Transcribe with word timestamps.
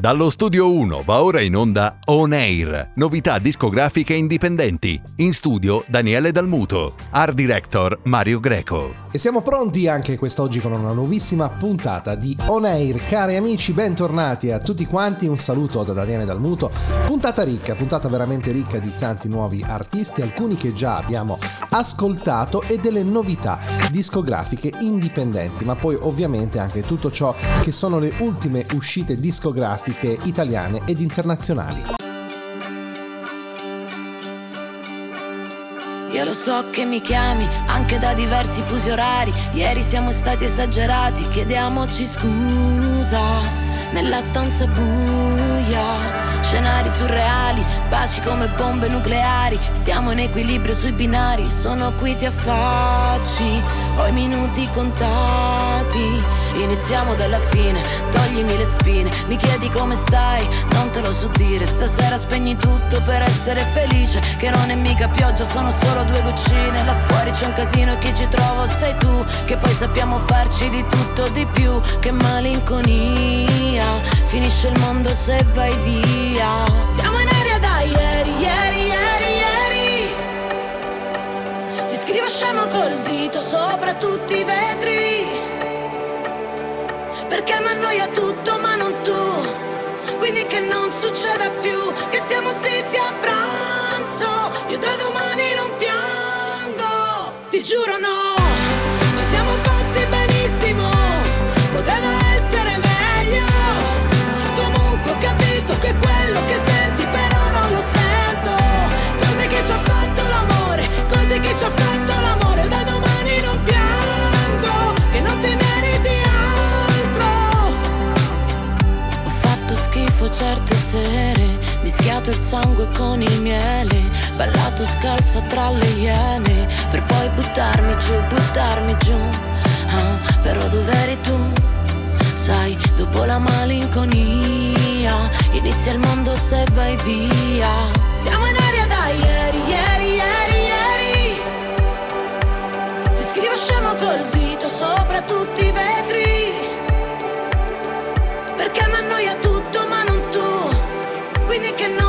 Dallo 0.00 0.30
studio 0.30 0.72
1 0.72 1.02
va 1.04 1.22
ora 1.22 1.40
in 1.40 1.56
onda 1.56 1.98
On 2.06 2.32
Air, 2.32 2.92
novità 2.94 3.38
discografiche 3.38 4.14
indipendenti. 4.14 5.00
In 5.16 5.34
studio 5.34 5.84
Daniele 5.88 6.30
Dalmuto, 6.30 6.94
art 7.10 7.34
director 7.34 7.98
Mario 8.04 8.38
Greco. 8.38 9.07
E 9.10 9.16
siamo 9.16 9.40
pronti 9.40 9.88
anche 9.88 10.18
quest'oggi 10.18 10.60
con 10.60 10.72
una 10.72 10.92
nuovissima 10.92 11.48
puntata 11.48 12.14
di 12.14 12.36
On 12.48 12.66
Air. 12.66 13.02
Cari 13.06 13.36
amici, 13.36 13.72
bentornati 13.72 14.50
a 14.50 14.58
tutti 14.58 14.84
quanti. 14.84 15.26
Un 15.26 15.38
saluto 15.38 15.82
da 15.82 15.94
Daniele 15.94 16.26
Dalmuto. 16.26 16.70
Puntata 17.06 17.42
ricca, 17.42 17.74
puntata 17.74 18.06
veramente 18.10 18.52
ricca 18.52 18.78
di 18.78 18.92
tanti 18.98 19.28
nuovi 19.28 19.64
artisti, 19.66 20.20
alcuni 20.20 20.56
che 20.56 20.74
già 20.74 20.98
abbiamo 20.98 21.38
ascoltato 21.70 22.60
e 22.60 22.76
delle 22.76 23.02
novità 23.02 23.58
discografiche 23.90 24.74
indipendenti, 24.80 25.64
ma 25.64 25.74
poi 25.74 25.96
ovviamente 25.98 26.58
anche 26.58 26.82
tutto 26.82 27.10
ciò 27.10 27.34
che 27.62 27.72
sono 27.72 27.98
le 27.98 28.12
ultime 28.18 28.66
uscite 28.74 29.14
discografiche 29.14 30.18
italiane 30.24 30.82
ed 30.84 31.00
internazionali. 31.00 32.07
Lo 36.28 36.34
so 36.34 36.68
che 36.68 36.84
mi 36.84 37.00
chiami 37.00 37.48
anche 37.68 37.98
da 37.98 38.12
diversi 38.12 38.60
fusi 38.60 38.90
orari. 38.90 39.32
Ieri 39.52 39.80
siamo 39.80 40.12
stati 40.12 40.44
esagerati, 40.44 41.26
chiediamoci 41.28 42.04
scusa. 42.04 43.67
Nella 43.90 44.20
stanza 44.20 44.66
buia, 44.66 46.40
scenari 46.42 46.88
surreali, 46.88 47.64
baci 47.88 48.20
come 48.20 48.48
bombe 48.48 48.88
nucleari. 48.88 49.58
Stiamo 49.72 50.12
in 50.12 50.20
equilibrio 50.20 50.74
sui 50.74 50.92
binari, 50.92 51.50
sono 51.50 51.92
qui 51.94 52.14
ti 52.14 52.26
affacci, 52.26 53.62
ho 53.96 54.06
i 54.06 54.12
minuti 54.12 54.68
contati. 54.72 56.22
Iniziamo 56.54 57.14
dalla 57.14 57.38
fine, 57.38 57.80
toglimi 58.10 58.56
le 58.56 58.64
spine, 58.64 59.10
mi 59.26 59.36
chiedi 59.36 59.68
come 59.70 59.94
stai, 59.94 60.46
non 60.72 60.90
te 60.90 61.00
lo 61.00 61.12
so 61.12 61.28
dire, 61.28 61.64
stasera 61.64 62.16
spegni 62.16 62.56
tutto 62.56 63.00
per 63.02 63.22
essere 63.22 63.60
felice, 63.60 64.20
che 64.38 64.50
non 64.50 64.70
è 64.70 64.74
mica 64.74 65.08
pioggia, 65.08 65.44
sono 65.44 65.70
solo 65.70 66.02
due 66.04 66.20
goccine, 66.22 66.84
là 66.84 66.94
fuori 66.94 67.30
c'è 67.30 67.46
un 67.46 67.52
casino 67.52 67.92
e 67.92 67.98
chi 67.98 68.12
ci 68.12 68.26
trovo 68.28 68.66
sei 68.66 68.96
tu, 68.98 69.24
che 69.44 69.56
poi 69.56 69.72
sappiamo 69.72 70.18
farci 70.18 70.68
di 70.68 70.84
tutto 70.88 71.28
di 71.28 71.46
più, 71.46 71.80
che 72.00 72.10
malinconia, 72.10 73.77
finisce 74.26 74.68
il 74.68 74.78
mondo 74.80 75.08
se 75.10 75.44
vai 75.54 75.74
via. 75.84 76.64
Siamo 76.84 77.18
in 77.20 77.28
aria 77.28 77.58
da 77.58 77.80
ieri, 77.80 78.36
ieri, 78.38 78.86
ieri, 78.86 79.30
ieri. 79.44 80.14
Ti 81.86 81.96
scrivo 81.96 82.28
scemo 82.28 82.66
col 82.68 82.94
dito 83.02 83.40
sopra 83.40 83.94
tutti 83.94 84.38
i 84.38 84.44
vetri 84.44 85.48
perché 87.28 87.60
mi 87.60 87.68
annoia 87.68 88.08
tutto 88.08 88.58
ma 88.58 88.74
non 88.74 88.94
tu 89.02 90.16
Quindi 90.16 90.44
che 90.46 90.60
non 90.60 90.90
succeda 90.90 91.50
più 91.60 91.78
Che 92.08 92.18
stiamo 92.18 92.50
zitti 92.56 92.96
a 92.96 93.12
pranzo 93.20 94.50
Io 94.68 94.78
da 94.78 94.96
domani 94.96 95.54
non 95.54 95.76
piango 95.76 97.46
Ti 97.50 97.62
giuro 97.62 97.98
no 97.98 98.27
malinconia. 133.88 135.30
Inizia 135.52 135.92
il 135.92 135.98
mondo 135.98 136.36
se 136.36 136.64
vai 136.72 136.96
via. 137.04 137.68
Siamo 138.12 138.46
in 138.46 138.56
aria 138.56 138.86
da 138.86 139.08
ieri, 139.08 139.58
ieri, 139.66 140.14
ieri, 140.14 140.58
ieri. 140.72 141.42
Ti 143.14 143.22
scrivo 143.22 143.56
scemo 143.56 143.94
col 143.94 144.26
dito 144.30 144.68
sopra 144.68 145.22
tutti 145.22 145.64
i 145.64 145.72
vetri. 145.72 146.52
Perché 148.56 148.86
mi 148.88 148.94
annoia 148.94 149.34
tutto 149.36 149.86
ma 149.88 150.02
non 150.04 150.18
quindi 151.46 151.72
che 151.72 151.88
non 151.88 152.07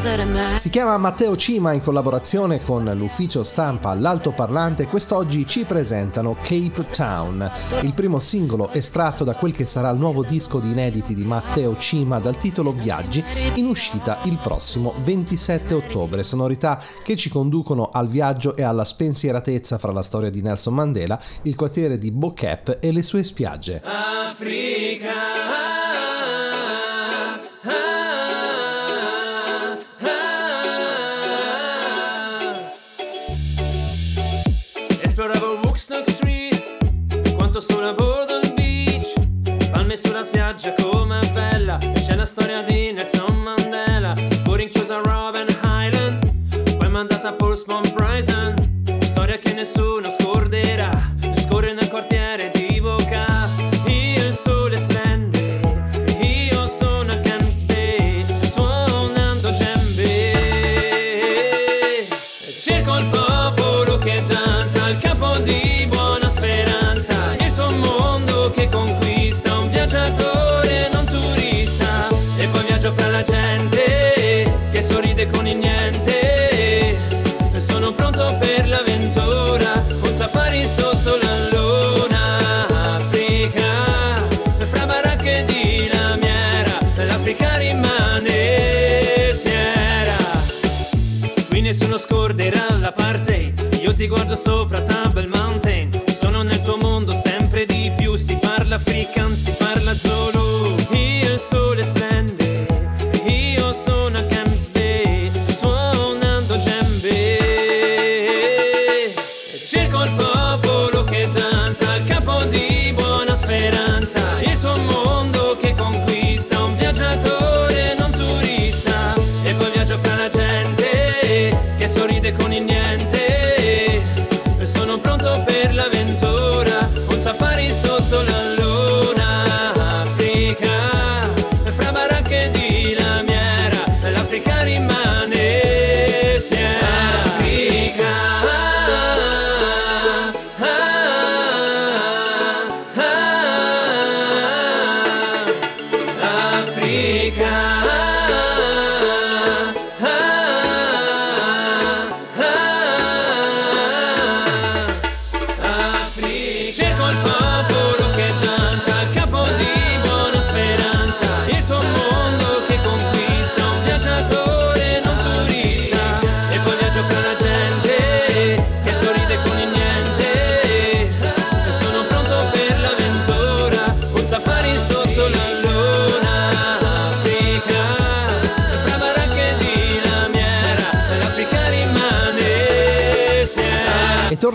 essere 0.00 0.24
me. 0.24 0.58
Si 0.58 0.68
chiama 0.68 0.98
Matteo 0.98 1.36
Cima 1.36 1.72
in 1.72 1.80
collaborazione 1.80 2.60
con 2.60 2.84
l'ufficio 2.96 3.44
stampa 3.44 3.94
L'Altoparlante. 3.94 4.86
Quest'oggi 4.86 5.46
ci 5.46 5.64
presentano 5.64 6.34
Cape 6.34 6.84
Town, 6.90 7.48
il 7.82 7.94
primo 7.94 8.18
singolo 8.18 8.70
estratto 8.70 9.22
da 9.22 9.34
quel 9.34 9.54
che 9.54 9.64
sarà 9.64 9.90
il 9.90 9.98
nuovo 9.98 10.24
disco 10.24 10.58
di 10.58 10.72
inediti 10.72 11.14
di 11.14 11.24
Matteo 11.24 11.76
Cima 11.76 12.18
dal 12.18 12.36
titolo 12.36 12.72
Viaggi, 12.72 13.22
in 13.54 13.66
uscita 13.66 14.18
il 14.24 14.40
prossimo 14.42 14.94
27 15.04 15.74
ottobre. 15.74 16.24
Sonorità 16.24 16.82
che 17.04 17.14
ci 17.14 17.28
conducono 17.28 17.90
al 17.92 18.08
viaggio 18.08 18.56
e 18.56 18.64
alla 18.64 18.84
spensieratezza 18.84 19.78
fra 19.78 19.92
la 19.92 20.02
storia 20.02 20.30
di 20.30 20.42
Nelson 20.42 20.74
Mandela, 20.74 21.20
il 21.42 21.54
quartiere 21.54 21.96
di 21.96 22.10
Bokep 22.10 22.78
e 22.80 22.90
le 22.90 23.04
sue 23.04 23.22
spiagge. 23.22 23.80
Africa. 23.84 25.89
Sulla 37.80 37.94
Bowden 37.94 38.54
Beach. 38.54 39.14
Palme 39.70 39.96
sulla 39.96 40.22
spiaggia 40.22 40.74
com'è 40.74 41.26
bella. 41.32 41.78
C'è 41.78 42.14
la 42.14 42.26
storia 42.26 42.60
di 42.62 42.92
Nelson 42.92 43.34
Mandela 43.36 44.14
Fuori 44.44 44.64
in 44.64 44.68
chiusa 44.68 45.00
Robben 45.00 45.46
Island. 45.62 46.76
Poi 46.76 46.90
mandata 46.90 47.28
a 47.28 47.32
Paul 47.32 47.56
Spawn 47.56 47.89
Guardo 94.30 94.48
sopra 94.48 94.80
Tumble 94.80 95.26
Mountain. 95.26 95.90
Sono 96.06 96.42
nel 96.42 96.60
tuo 96.60 96.76
mondo 96.76 97.12
sempre 97.12 97.64
di 97.64 97.90
più 97.96 98.14
Si 98.14 98.36
parla 98.36 98.76
african, 98.76 99.29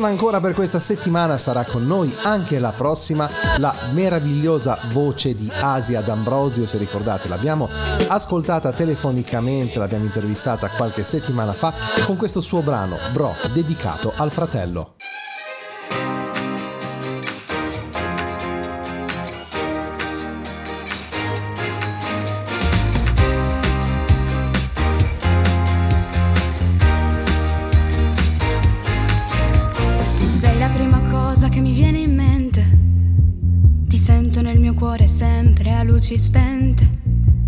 torna 0.05 0.09
ancora 0.09 0.39
per 0.39 0.53
questa 0.53 0.79
settimana, 0.79 1.37
sarà 1.37 1.63
con 1.63 1.83
noi 1.83 2.15
anche 2.23 2.59
la 2.59 2.71
prossima, 2.71 3.29
la 3.57 3.73
meravigliosa 3.91 4.77
voce 4.91 5.35
di 5.35 5.49
Asia 5.51 6.01
D'Ambrosio, 6.01 6.65
se 6.65 6.77
ricordate, 6.77 7.27
l'abbiamo 7.27 7.69
ascoltata 8.07 8.71
telefonicamente, 8.71 9.79
l'abbiamo 9.79 10.05
intervistata 10.05 10.69
qualche 10.69 11.03
settimana 11.03 11.53
fa 11.53 11.73
con 12.05 12.17
questo 12.17 12.41
suo 12.41 12.61
brano, 12.61 12.97
Bro, 13.11 13.35
dedicato 13.51 14.13
al 14.15 14.31
fratello. 14.31 14.94
Luci 36.05 36.19
spente. 36.19 36.87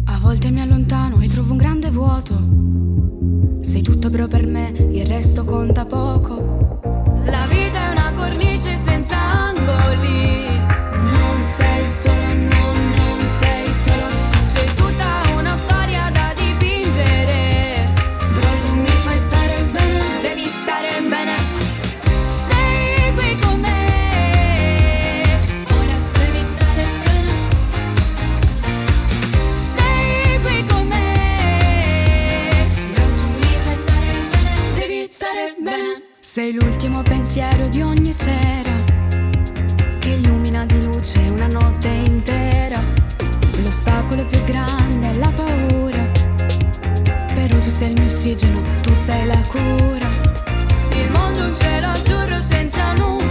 A 0.06 0.18
volte 0.18 0.50
mi 0.50 0.60
allontano 0.60 1.22
e 1.22 1.28
trovo 1.28 1.52
un 1.52 1.58
grande 1.58 1.92
vuoto. 1.92 3.60
Sei 3.62 3.84
tutto 3.84 4.10
però 4.10 4.26
per 4.26 4.48
me, 4.48 4.70
il 4.94 5.06
resto 5.06 5.46
conta 5.46 5.86
poco. 5.86 6.80
La 7.26 7.46
vita 7.46 7.88
è 7.88 7.92
una 7.92 8.12
cornice 8.16 8.76
senza 8.76 9.16
angoli. 9.16 10.27
Pensiero 37.38 37.68
di 37.68 37.82
ogni 37.84 38.14
sera, 38.14 38.72
che 40.00 40.10
illumina 40.10 40.66
di 40.66 40.84
luce 40.84 41.20
una 41.30 41.46
notte 41.46 41.88
intera. 41.88 42.82
L'ostacolo 43.62 44.26
più 44.26 44.44
grande 44.44 45.12
è 45.12 45.16
la 45.18 45.32
paura, 45.36 46.04
però 47.36 47.60
tu 47.60 47.70
sei 47.70 47.92
il 47.92 48.00
mio 48.02 48.08
ossigeno, 48.08 48.60
tu 48.82 48.92
sei 48.96 49.28
la 49.28 49.40
cura. 49.50 50.10
Il 50.94 51.12
mondo 51.12 51.44
è 51.44 51.46
un 51.46 51.54
cielo 51.54 51.88
azzurro 51.88 52.40
senza 52.40 52.94
nuvole. 52.94 53.27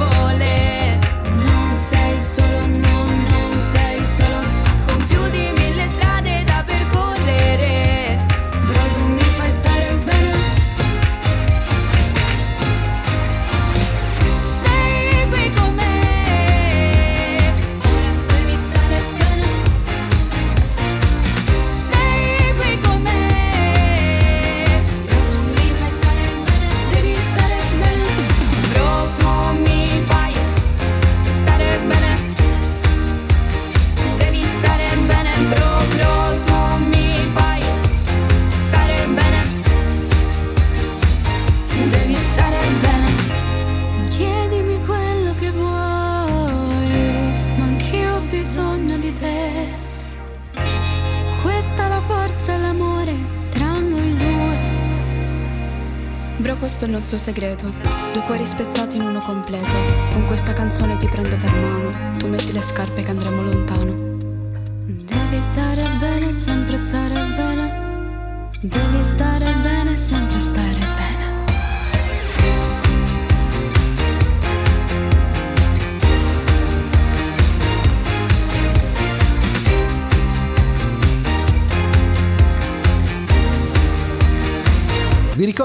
Nostro 57.09 57.33
segreto. 57.33 57.69
Due 58.13 58.23
cuori 58.23 58.45
spezzati 58.45 58.97
in 58.97 59.03
uno 59.03 59.21
completo. 59.21 59.77
Con 60.11 60.25
questa 60.27 60.53
canzone 60.53 60.97
ti 60.97 61.07
prendo 61.07 61.39
per 61.39 61.53
mano. 61.53 62.17
Tu 62.19 62.27
metti 62.27 62.51
le 62.51 62.61
scarpe 62.61 63.05
che 63.05 63.11
andremo 63.11 63.43
lontano. 63.43 63.95
Devi 64.87 65.41
stare 65.41 65.87
bene, 66.01 66.33
sempre 66.33 66.77
stare 66.79 67.15
bene. 67.37 68.51
Devi 68.61 69.05
stare 69.05 69.53
bene, 69.63 69.97
sempre 69.97 70.41
stare 70.41 70.81
bene. 70.81 71.26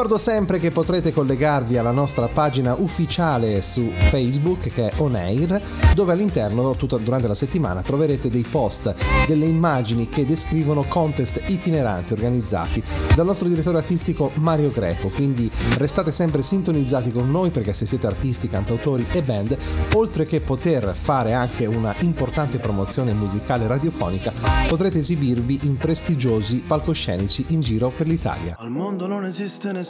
Ricordo 0.01 0.31
sempre 0.31 0.57
che 0.57 0.71
potrete 0.71 1.13
collegarvi 1.13 1.77
alla 1.77 1.91
nostra 1.91 2.27
pagina 2.27 2.73
ufficiale 2.75 3.61
su 3.61 3.87
Facebook 4.09 4.73
che 4.73 4.89
è 4.89 4.93
On 4.97 5.13
Air, 5.13 5.61
dove 5.93 6.11
all'interno 6.11 6.73
tutta, 6.75 6.97
durante 6.97 7.27
la 7.27 7.35
settimana 7.35 7.83
troverete 7.83 8.31
dei 8.31 8.41
post, 8.41 8.95
delle 9.27 9.45
immagini 9.45 10.09
che 10.09 10.25
descrivono 10.25 10.85
contest 10.87 11.43
itineranti 11.45 12.13
organizzati 12.13 12.81
dal 13.13 13.27
nostro 13.27 13.47
direttore 13.47 13.77
artistico 13.77 14.31
Mario 14.37 14.71
Greco. 14.71 15.09
Quindi 15.09 15.51
restate 15.77 16.11
sempre 16.11 16.41
sintonizzati 16.41 17.11
con 17.11 17.29
noi 17.29 17.51
perché 17.51 17.73
se 17.73 17.85
siete 17.85 18.07
artisti, 18.07 18.47
cantautori 18.47 19.05
e 19.11 19.21
band, 19.21 19.55
oltre 19.93 20.25
che 20.25 20.41
poter 20.41 20.95
fare 20.99 21.33
anche 21.33 21.67
una 21.67 21.93
importante 21.99 22.57
promozione 22.57 23.13
musicale 23.13 23.67
radiofonica, 23.67 24.33
potrete 24.67 24.97
esibirvi 24.97 25.59
in 25.61 25.77
prestigiosi 25.77 26.63
palcoscenici 26.65 27.45
in 27.49 27.61
giro 27.61 27.93
per 27.95 28.07
l'Italia. 28.07 28.55
Al 28.57 28.71
mondo 28.71 29.05
non 29.05 29.25
esiste 29.25 29.71
nessuno 29.71 29.89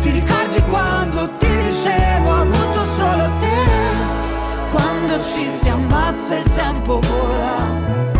Ti 0.00 0.10
ricordi 0.10 0.62
quando 0.62 1.28
ti 1.36 1.46
dicevo, 1.46 2.30
avuto 2.30 2.84
solo 2.86 3.30
te? 3.38 3.48
Quando 4.70 5.22
ci 5.22 5.48
si 5.50 5.68
ammazza 5.68 6.36
il 6.36 6.44
tempo 6.50 7.00
vola 7.00 8.19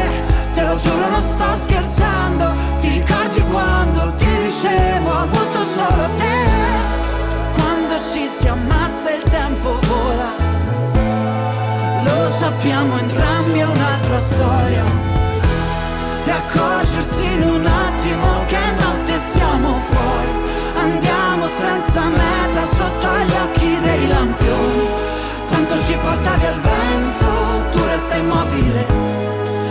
Te 0.53 0.63
lo 0.63 0.75
giuro 0.75 1.09
non 1.09 1.21
sto 1.21 1.55
scherzando. 1.55 2.51
Ti 2.79 2.89
ricordi 2.89 3.41
quando 3.49 4.13
ti 4.15 4.25
dicevo 4.25 5.09
ho 5.09 5.17
avuto 5.17 5.63
solo 5.63 6.09
te. 6.15 6.39
Quando 7.53 7.95
ci 8.11 8.27
si 8.27 8.47
ammazza 8.47 9.11
il 9.11 9.23
tempo 9.23 9.79
vola. 9.87 10.29
Lo 12.03 12.29
sappiamo 12.29 12.97
entrambi 12.97 13.59
è 13.59 13.65
un'altra 13.65 14.17
storia. 14.17 14.83
E 16.25 16.31
accorgersi 16.31 17.25
in 17.25 17.41
un 17.41 17.65
attimo 17.65 18.27
che 18.47 18.59
notte 18.79 19.19
siamo 19.19 19.77
fuori. 19.89 20.49
Andiamo 20.77 21.47
senza 21.47 22.07
meta 22.07 22.65
sotto 22.65 23.07
gli 23.25 23.35
occhi 23.43 23.79
dei 23.81 24.07
lampioni. 24.07 24.87
Tanto 25.47 25.81
ci 25.83 25.97
portavi 26.01 26.45
al 26.45 26.59
vento, 26.59 27.25
tu 27.71 27.83
resta 27.83 28.15
immobile 28.15 29.11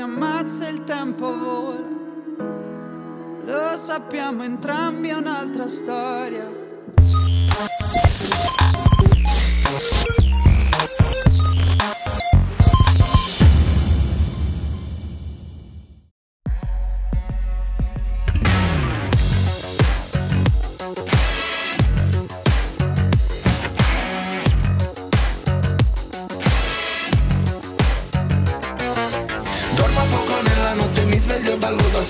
ammazza 0.00 0.68
il 0.68 0.82
tempo 0.82 1.38
vola. 1.38 1.88
Lo 3.44 3.76
sappiamo 3.76 4.42
entrambi 4.42 5.10
è 5.10 5.14
un'altra 5.14 5.68
storia. 5.68 6.50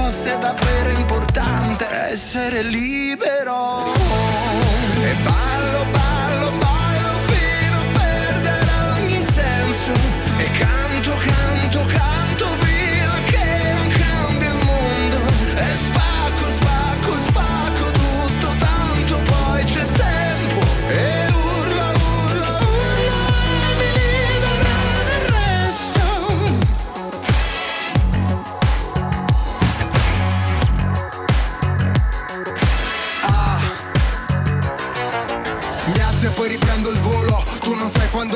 fosse 0.00 0.38
davvero 0.38 0.90
importante 0.90 1.86
essere 2.10 2.62
libero. 2.62 3.92
E 5.02 5.14
ballo, 5.22 5.59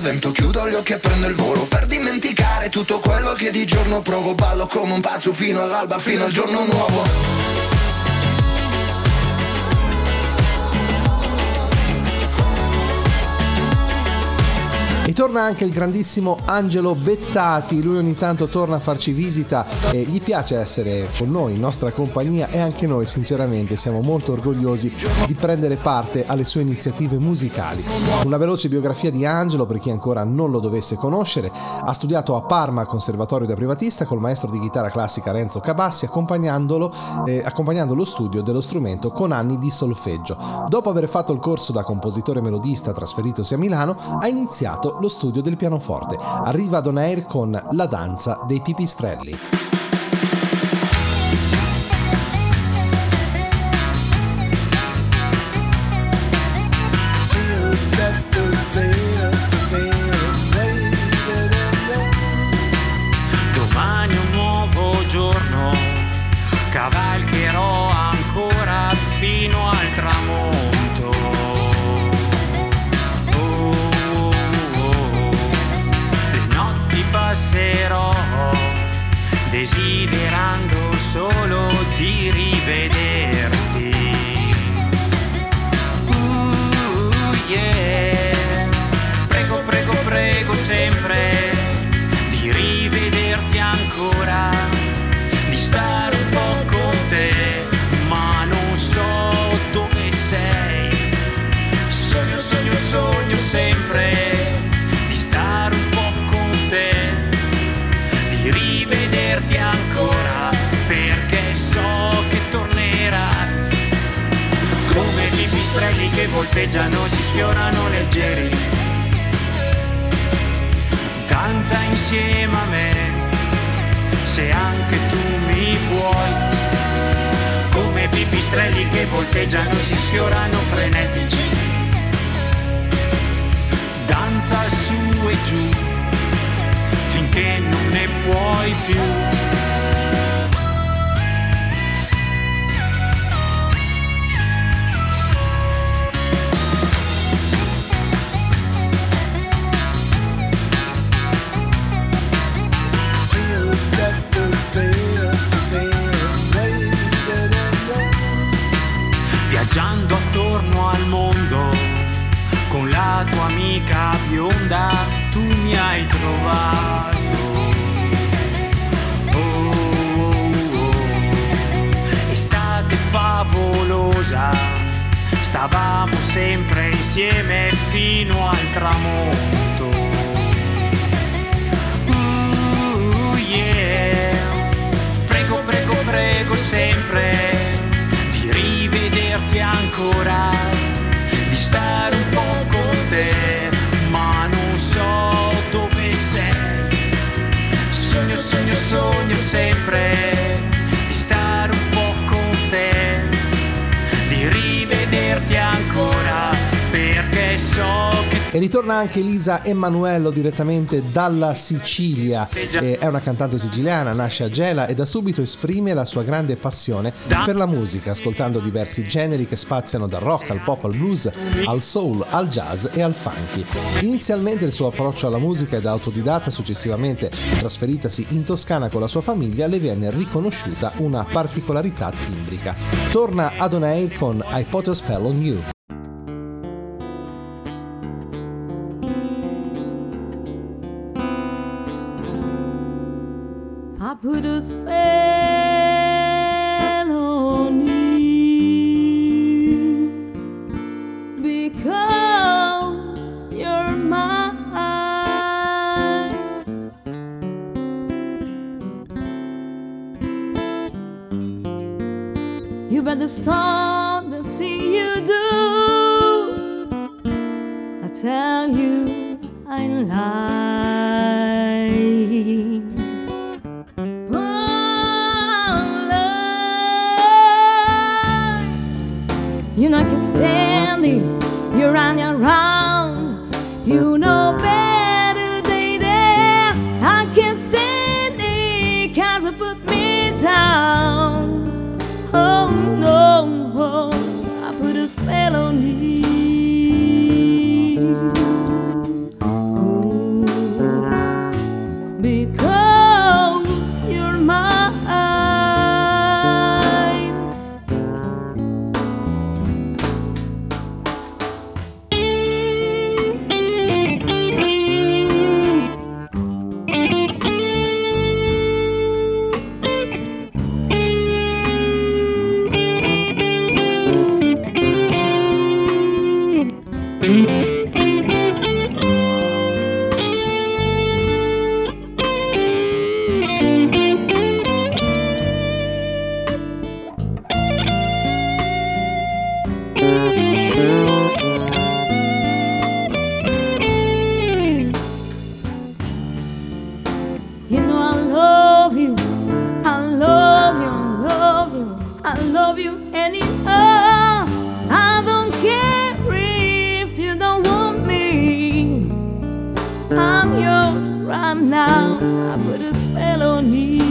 al 0.00 0.06
vento, 0.06 0.30
chiudo 0.32 0.68
gli 0.68 0.74
occhi 0.74 0.92
e 0.92 0.98
prendo 0.98 1.26
il 1.26 1.34
volo 1.34 1.66
Per 1.66 1.86
dimenticare 1.86 2.68
tutto 2.70 2.98
quello 2.98 3.34
che 3.34 3.50
di 3.50 3.66
giorno 3.66 4.00
provo. 4.00 4.34
Ballo 4.34 4.66
come 4.66 4.94
un 4.94 5.00
pazzo 5.00 5.32
fino 5.32 5.62
all'alba, 5.62 5.98
fino 5.98 6.24
al 6.24 6.30
giorno 6.30 6.64
nuovo 6.64 7.89
E 15.20 15.22
torna 15.22 15.42
anche 15.42 15.66
il 15.66 15.70
grandissimo 15.70 16.38
Angelo 16.46 16.94
Bettati, 16.94 17.82
lui 17.82 17.98
ogni 17.98 18.14
tanto 18.14 18.46
torna 18.46 18.76
a 18.76 18.80
farci 18.80 19.12
visita 19.12 19.66
e 19.90 20.00
gli 20.04 20.18
piace 20.18 20.56
essere 20.56 21.10
con 21.18 21.30
noi, 21.30 21.52
in 21.52 21.60
nostra 21.60 21.90
compagnia 21.90 22.48
e 22.48 22.58
anche 22.58 22.86
noi 22.86 23.06
sinceramente 23.06 23.76
siamo 23.76 24.00
molto 24.00 24.32
orgogliosi 24.32 24.90
di 25.26 25.34
prendere 25.34 25.76
parte 25.76 26.24
alle 26.24 26.46
sue 26.46 26.62
iniziative 26.62 27.18
musicali. 27.18 27.84
Una 28.24 28.38
veloce 28.38 28.70
biografia 28.70 29.10
di 29.10 29.26
Angelo 29.26 29.66
per 29.66 29.78
chi 29.78 29.90
ancora 29.90 30.24
non 30.24 30.50
lo 30.50 30.58
dovesse 30.58 30.96
conoscere, 30.96 31.52
ha 31.52 31.92
studiato 31.92 32.34
a 32.34 32.40
Parma 32.40 32.86
Conservatorio 32.86 33.46
da 33.46 33.52
privatista 33.52 34.06
col 34.06 34.20
maestro 34.20 34.50
di 34.50 34.58
chitarra 34.58 34.88
classica 34.88 35.32
Renzo 35.32 35.60
Cabassi 35.60 36.06
accompagnandolo, 36.06 36.94
eh, 37.26 37.42
accompagnando 37.44 37.94
lo 37.94 38.06
studio 38.06 38.40
dello 38.40 38.62
strumento 38.62 39.10
con 39.10 39.32
anni 39.32 39.58
di 39.58 39.70
solfeggio. 39.70 40.64
Dopo 40.66 40.88
aver 40.88 41.10
fatto 41.10 41.34
il 41.34 41.40
corso 41.40 41.72
da 41.72 41.82
compositore 41.82 42.40
melodista 42.40 42.94
trasferitosi 42.94 43.52
a 43.52 43.58
Milano, 43.58 43.94
ha 44.18 44.26
iniziato 44.26 44.96
lo 44.98 45.08
studio 45.10 45.42
del 45.42 45.56
pianoforte. 45.56 46.16
Arriva 46.18 46.78
ad 46.78 46.86
On 46.86 46.96
Air 46.96 47.24
con 47.24 47.60
La 47.72 47.86
danza 47.86 48.42
dei 48.46 48.62
pipistrelli. 48.62 49.69
Viaggiando 159.72 160.16
attorno 160.16 160.88
al 160.88 161.06
mondo 161.06 161.70
con 162.70 162.90
la 162.90 163.24
tua 163.30 163.44
amica 163.44 164.18
bionda, 164.26 164.90
tu 165.30 165.44
mi 165.44 165.78
hai 165.78 166.04
trovato. 166.06 167.38
Oh, 169.32 169.38
oh, 169.38 170.34
oh. 170.74 171.10
Estate 172.32 172.96
favolosa, 173.12 174.50
stavamo 175.40 176.16
sempre 176.18 176.90
insieme 176.90 177.72
fino 177.90 178.50
al 178.50 178.70
tramonto. 178.72 179.88
Uh, 182.06 183.36
yeah. 183.36 184.36
Prego, 185.28 185.62
prego, 185.64 185.94
prego 186.04 186.56
sempre 186.56 187.79
di 188.50 188.88
rivederti 188.88 189.60
ancora, 189.60 190.50
di 191.48 191.54
stare 191.54 192.16
un 192.16 192.28
po' 192.30 192.66
con 192.66 193.06
te, 193.08 193.70
ma 194.08 194.46
non 194.46 194.72
so 194.72 195.52
dove 195.70 196.14
sei. 196.14 197.12
Sogno, 197.90 198.36
sogno, 198.36 198.74
sogno 198.74 199.36
sempre 199.36 200.58
di 201.06 201.12
stare 201.12 201.72
un 201.72 201.88
po' 201.90 202.14
con 202.26 202.68
te, 202.68 203.28
di 204.28 204.48
rivederti 204.48 205.56
ancora, 205.56 206.54
perché 206.90 207.58
so 207.58 208.09
E 208.52 208.58
ritorna 208.58 208.96
anche 208.96 209.20
Elisa 209.20 209.64
Emanuello 209.64 210.30
direttamente 210.30 211.04
dalla 211.12 211.54
Sicilia. 211.54 212.48
È 212.48 213.06
una 213.06 213.20
cantante 213.20 213.58
siciliana, 213.58 214.12
nasce 214.12 214.42
a 214.42 214.48
Gela 214.48 214.88
e 214.88 214.94
da 214.94 215.04
subito 215.04 215.40
esprime 215.40 215.94
la 215.94 216.04
sua 216.04 216.24
grande 216.24 216.56
passione 216.56 217.12
per 217.44 217.54
la 217.54 217.66
musica, 217.66 218.10
ascoltando 218.10 218.58
diversi 218.58 219.06
generi 219.06 219.46
che 219.46 219.54
spaziano 219.54 220.08
dal 220.08 220.22
rock 220.22 220.50
al 220.50 220.62
pop 220.64 220.84
al 220.84 220.96
blues, 220.96 221.30
al 221.64 221.80
soul, 221.80 222.26
al 222.28 222.48
jazz 222.48 222.88
e 222.92 223.02
al 223.02 223.14
funky. 223.14 223.64
Inizialmente 224.00 224.64
il 224.64 224.72
suo 224.72 224.88
approccio 224.88 225.28
alla 225.28 225.38
musica 225.38 225.76
è 225.76 225.80
da 225.80 225.92
autodidatta, 225.92 226.50
successivamente 226.50 227.30
trasferitasi 227.56 228.26
in 228.30 228.42
Toscana 228.42 228.88
con 228.88 229.00
la 229.00 229.06
sua 229.06 229.22
famiglia 229.22 229.68
le 229.68 229.78
viene 229.78 230.10
riconosciuta 230.10 230.92
una 230.96 231.24
particolarità 231.24 232.12
timbrica. 232.24 232.74
Torna 233.12 233.52
ad 233.58 233.74
On 233.74 234.10
con 234.18 234.44
I 234.48 234.64
Put 234.68 234.88
a 234.88 234.94
Spell 234.94 235.24
on 235.24 235.40
You. 235.40 235.62
Put 244.22 244.44
a 244.44 244.62
spell 244.62 244.80
on 247.10 247.86
you 247.86 247.90
because 251.40 253.46
you're 253.50 253.96
mine. 253.96 254.58
You 262.90 263.02
better 263.02 263.28
stop 263.28 264.28
the 264.28 264.42
thing 264.58 264.82
you 264.82 265.14
do. 265.26 266.90
I 268.04 268.08
tell 268.08 268.68
you 268.68 269.38
I'm 269.66 270.08
lying. 270.08 270.49
I'm 360.12 360.58
yours 360.58 361.22
right 361.22 361.56
now. 361.56 362.16
I 362.52 362.56
put 362.64 362.80
a 362.80 362.92
spell 362.94 363.42
on 363.42 363.72
you. 363.72 364.09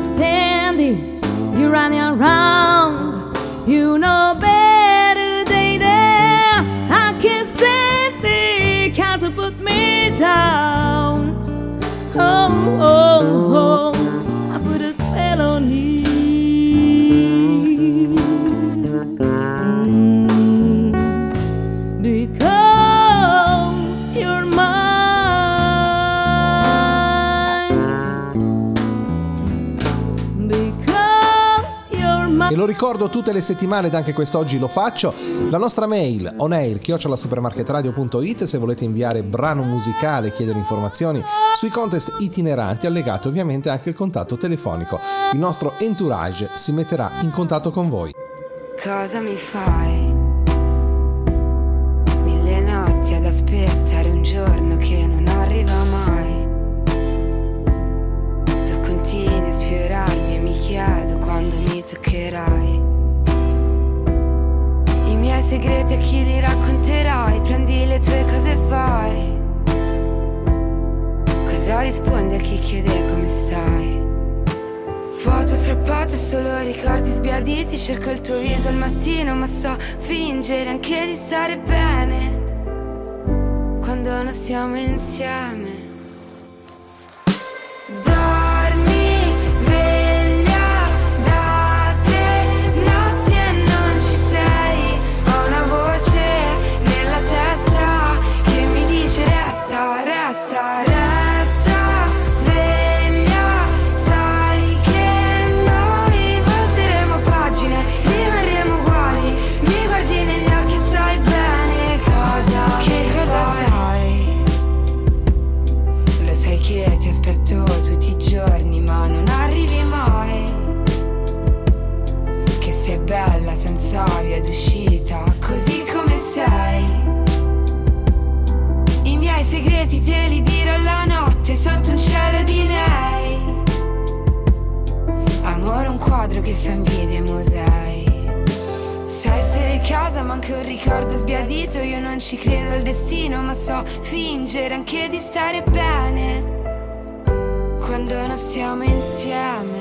Standing, 0.00 1.18
it. 1.18 1.58
You're 1.58 1.70
running 1.70 2.00
around. 2.00 2.59
Lo 32.60 32.66
ricordo 32.66 33.08
tutte 33.08 33.32
le 33.32 33.40
settimane 33.40 33.86
ed 33.86 33.94
anche 33.94 34.12
quest'oggi 34.12 34.58
lo 34.58 34.68
faccio. 34.68 35.14
La 35.48 35.56
nostra 35.56 35.86
mail 35.86 36.34
onair-supermarketradio.it 36.36 38.44
se 38.44 38.58
volete 38.58 38.84
inviare 38.84 39.22
brano 39.22 39.62
musicale 39.62 40.30
chiedere 40.30 40.58
informazioni 40.58 41.24
sui 41.56 41.70
contest 41.70 42.16
itineranti, 42.18 42.86
allegate 42.86 43.28
ovviamente 43.28 43.70
anche 43.70 43.88
il 43.88 43.94
contatto 43.94 44.36
telefonico. 44.36 45.00
Il 45.32 45.38
nostro 45.38 45.72
entourage 45.78 46.50
si 46.54 46.72
metterà 46.72 47.12
in 47.22 47.30
contatto 47.30 47.70
con 47.70 47.88
voi. 47.88 48.12
Cosa 48.82 49.20
mi 49.20 49.36
fai? 49.36 50.14
Mille 52.24 52.60
notti 52.60 53.14
ad 53.14 53.24
aspettare 53.24 54.10
un 54.10 54.22
giorno 54.22 54.76
che 54.76 55.06
non 55.06 55.26
arriva 55.28 55.82
mai. 55.84 56.48
Tu 58.66 58.78
continui 58.80 59.48
a 59.48 59.50
sfiorarmi 59.50 60.34
e 60.34 60.38
mi 60.40 60.52
chiedo 60.52 61.09
quando 61.40 61.56
mi 61.72 61.82
toccherai. 61.82 62.80
I 65.06 65.16
miei 65.16 65.42
segreti 65.42 65.94
a 65.94 65.96
chi 65.96 66.22
li 66.22 66.38
racconterai? 66.38 67.40
Prendi 67.40 67.86
le 67.86 67.98
tue 67.98 68.26
cose 68.28 68.50
e 68.50 68.56
vai. 68.56 69.38
Cosa 71.46 71.80
rispondi 71.80 72.34
a 72.34 72.38
chi 72.40 72.58
chiede 72.58 73.08
come 73.08 73.26
stai? 73.26 73.98
Foto 75.16 75.54
strappate, 75.54 76.14
solo 76.16 76.60
ricordi 76.60 77.10
sbiaditi 77.10 77.76
Cerco 77.76 78.08
il 78.10 78.22
tuo 78.22 78.38
viso 78.38 78.68
al 78.68 78.76
mattino 78.76 79.34
Ma 79.34 79.46
so 79.46 79.76
fingere 79.98 80.70
anche 80.70 81.04
di 81.04 81.14
stare 81.14 81.58
bene 81.58 82.38
Quando 83.82 84.22
non 84.22 84.32
siamo 84.32 84.78
insieme 84.78 85.69
fa 136.60 136.72
invidia 136.72 137.18
ai 137.18 137.22
musei. 137.22 138.04
Sa 139.06 139.34
essere 139.34 139.80
casa 139.80 140.22
ma 140.22 140.34
anche 140.34 140.52
un 140.52 140.64
ricordo 140.64 141.14
sbiadito, 141.14 141.78
io 141.78 142.00
non 142.00 142.20
ci 142.20 142.36
credo 142.36 142.74
al 142.74 142.82
destino, 142.82 143.42
ma 143.42 143.54
so 143.54 143.82
fingere 143.84 144.74
anche 144.74 145.08
di 145.08 145.18
stare 145.18 145.62
bene. 145.62 146.58
Quando 147.80 148.14
non 148.26 148.36
stiamo 148.36 148.82
insieme. 148.84 149.79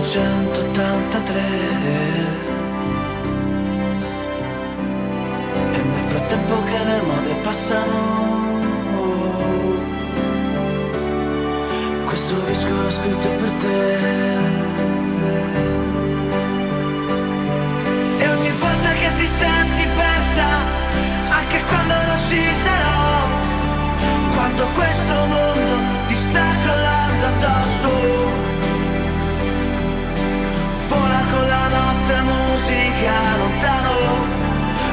1983. 0.00 1.34
E 5.72 5.82
nel 5.82 6.02
frattempo 6.08 6.62
che 6.64 6.84
le 6.84 7.02
mode 7.02 7.34
passano 7.42 8.58
Questo 12.06 12.34
disco 12.46 12.68
l'ho 12.82 12.90
scritto 12.90 13.28
per 13.28 13.50
te. 13.62 14.38
E 18.18 18.28
ogni 18.28 18.50
volta 18.58 18.92
che 19.00 19.10
ti 19.16 19.26
senti 19.26 19.86
persa 19.96 20.46
Anche 21.28 21.62
quando 21.68 21.94
non 21.94 22.18
ci 22.28 22.42
sarò 22.64 23.28
Quando 24.34 24.64
questo 24.74 25.14
mondo 25.26 25.72
ti 26.06 26.14
sta 26.14 26.44
crollando 26.62 27.26
addosso. 27.26 28.29
dimentica 33.00 33.36
lontano 33.38 34.26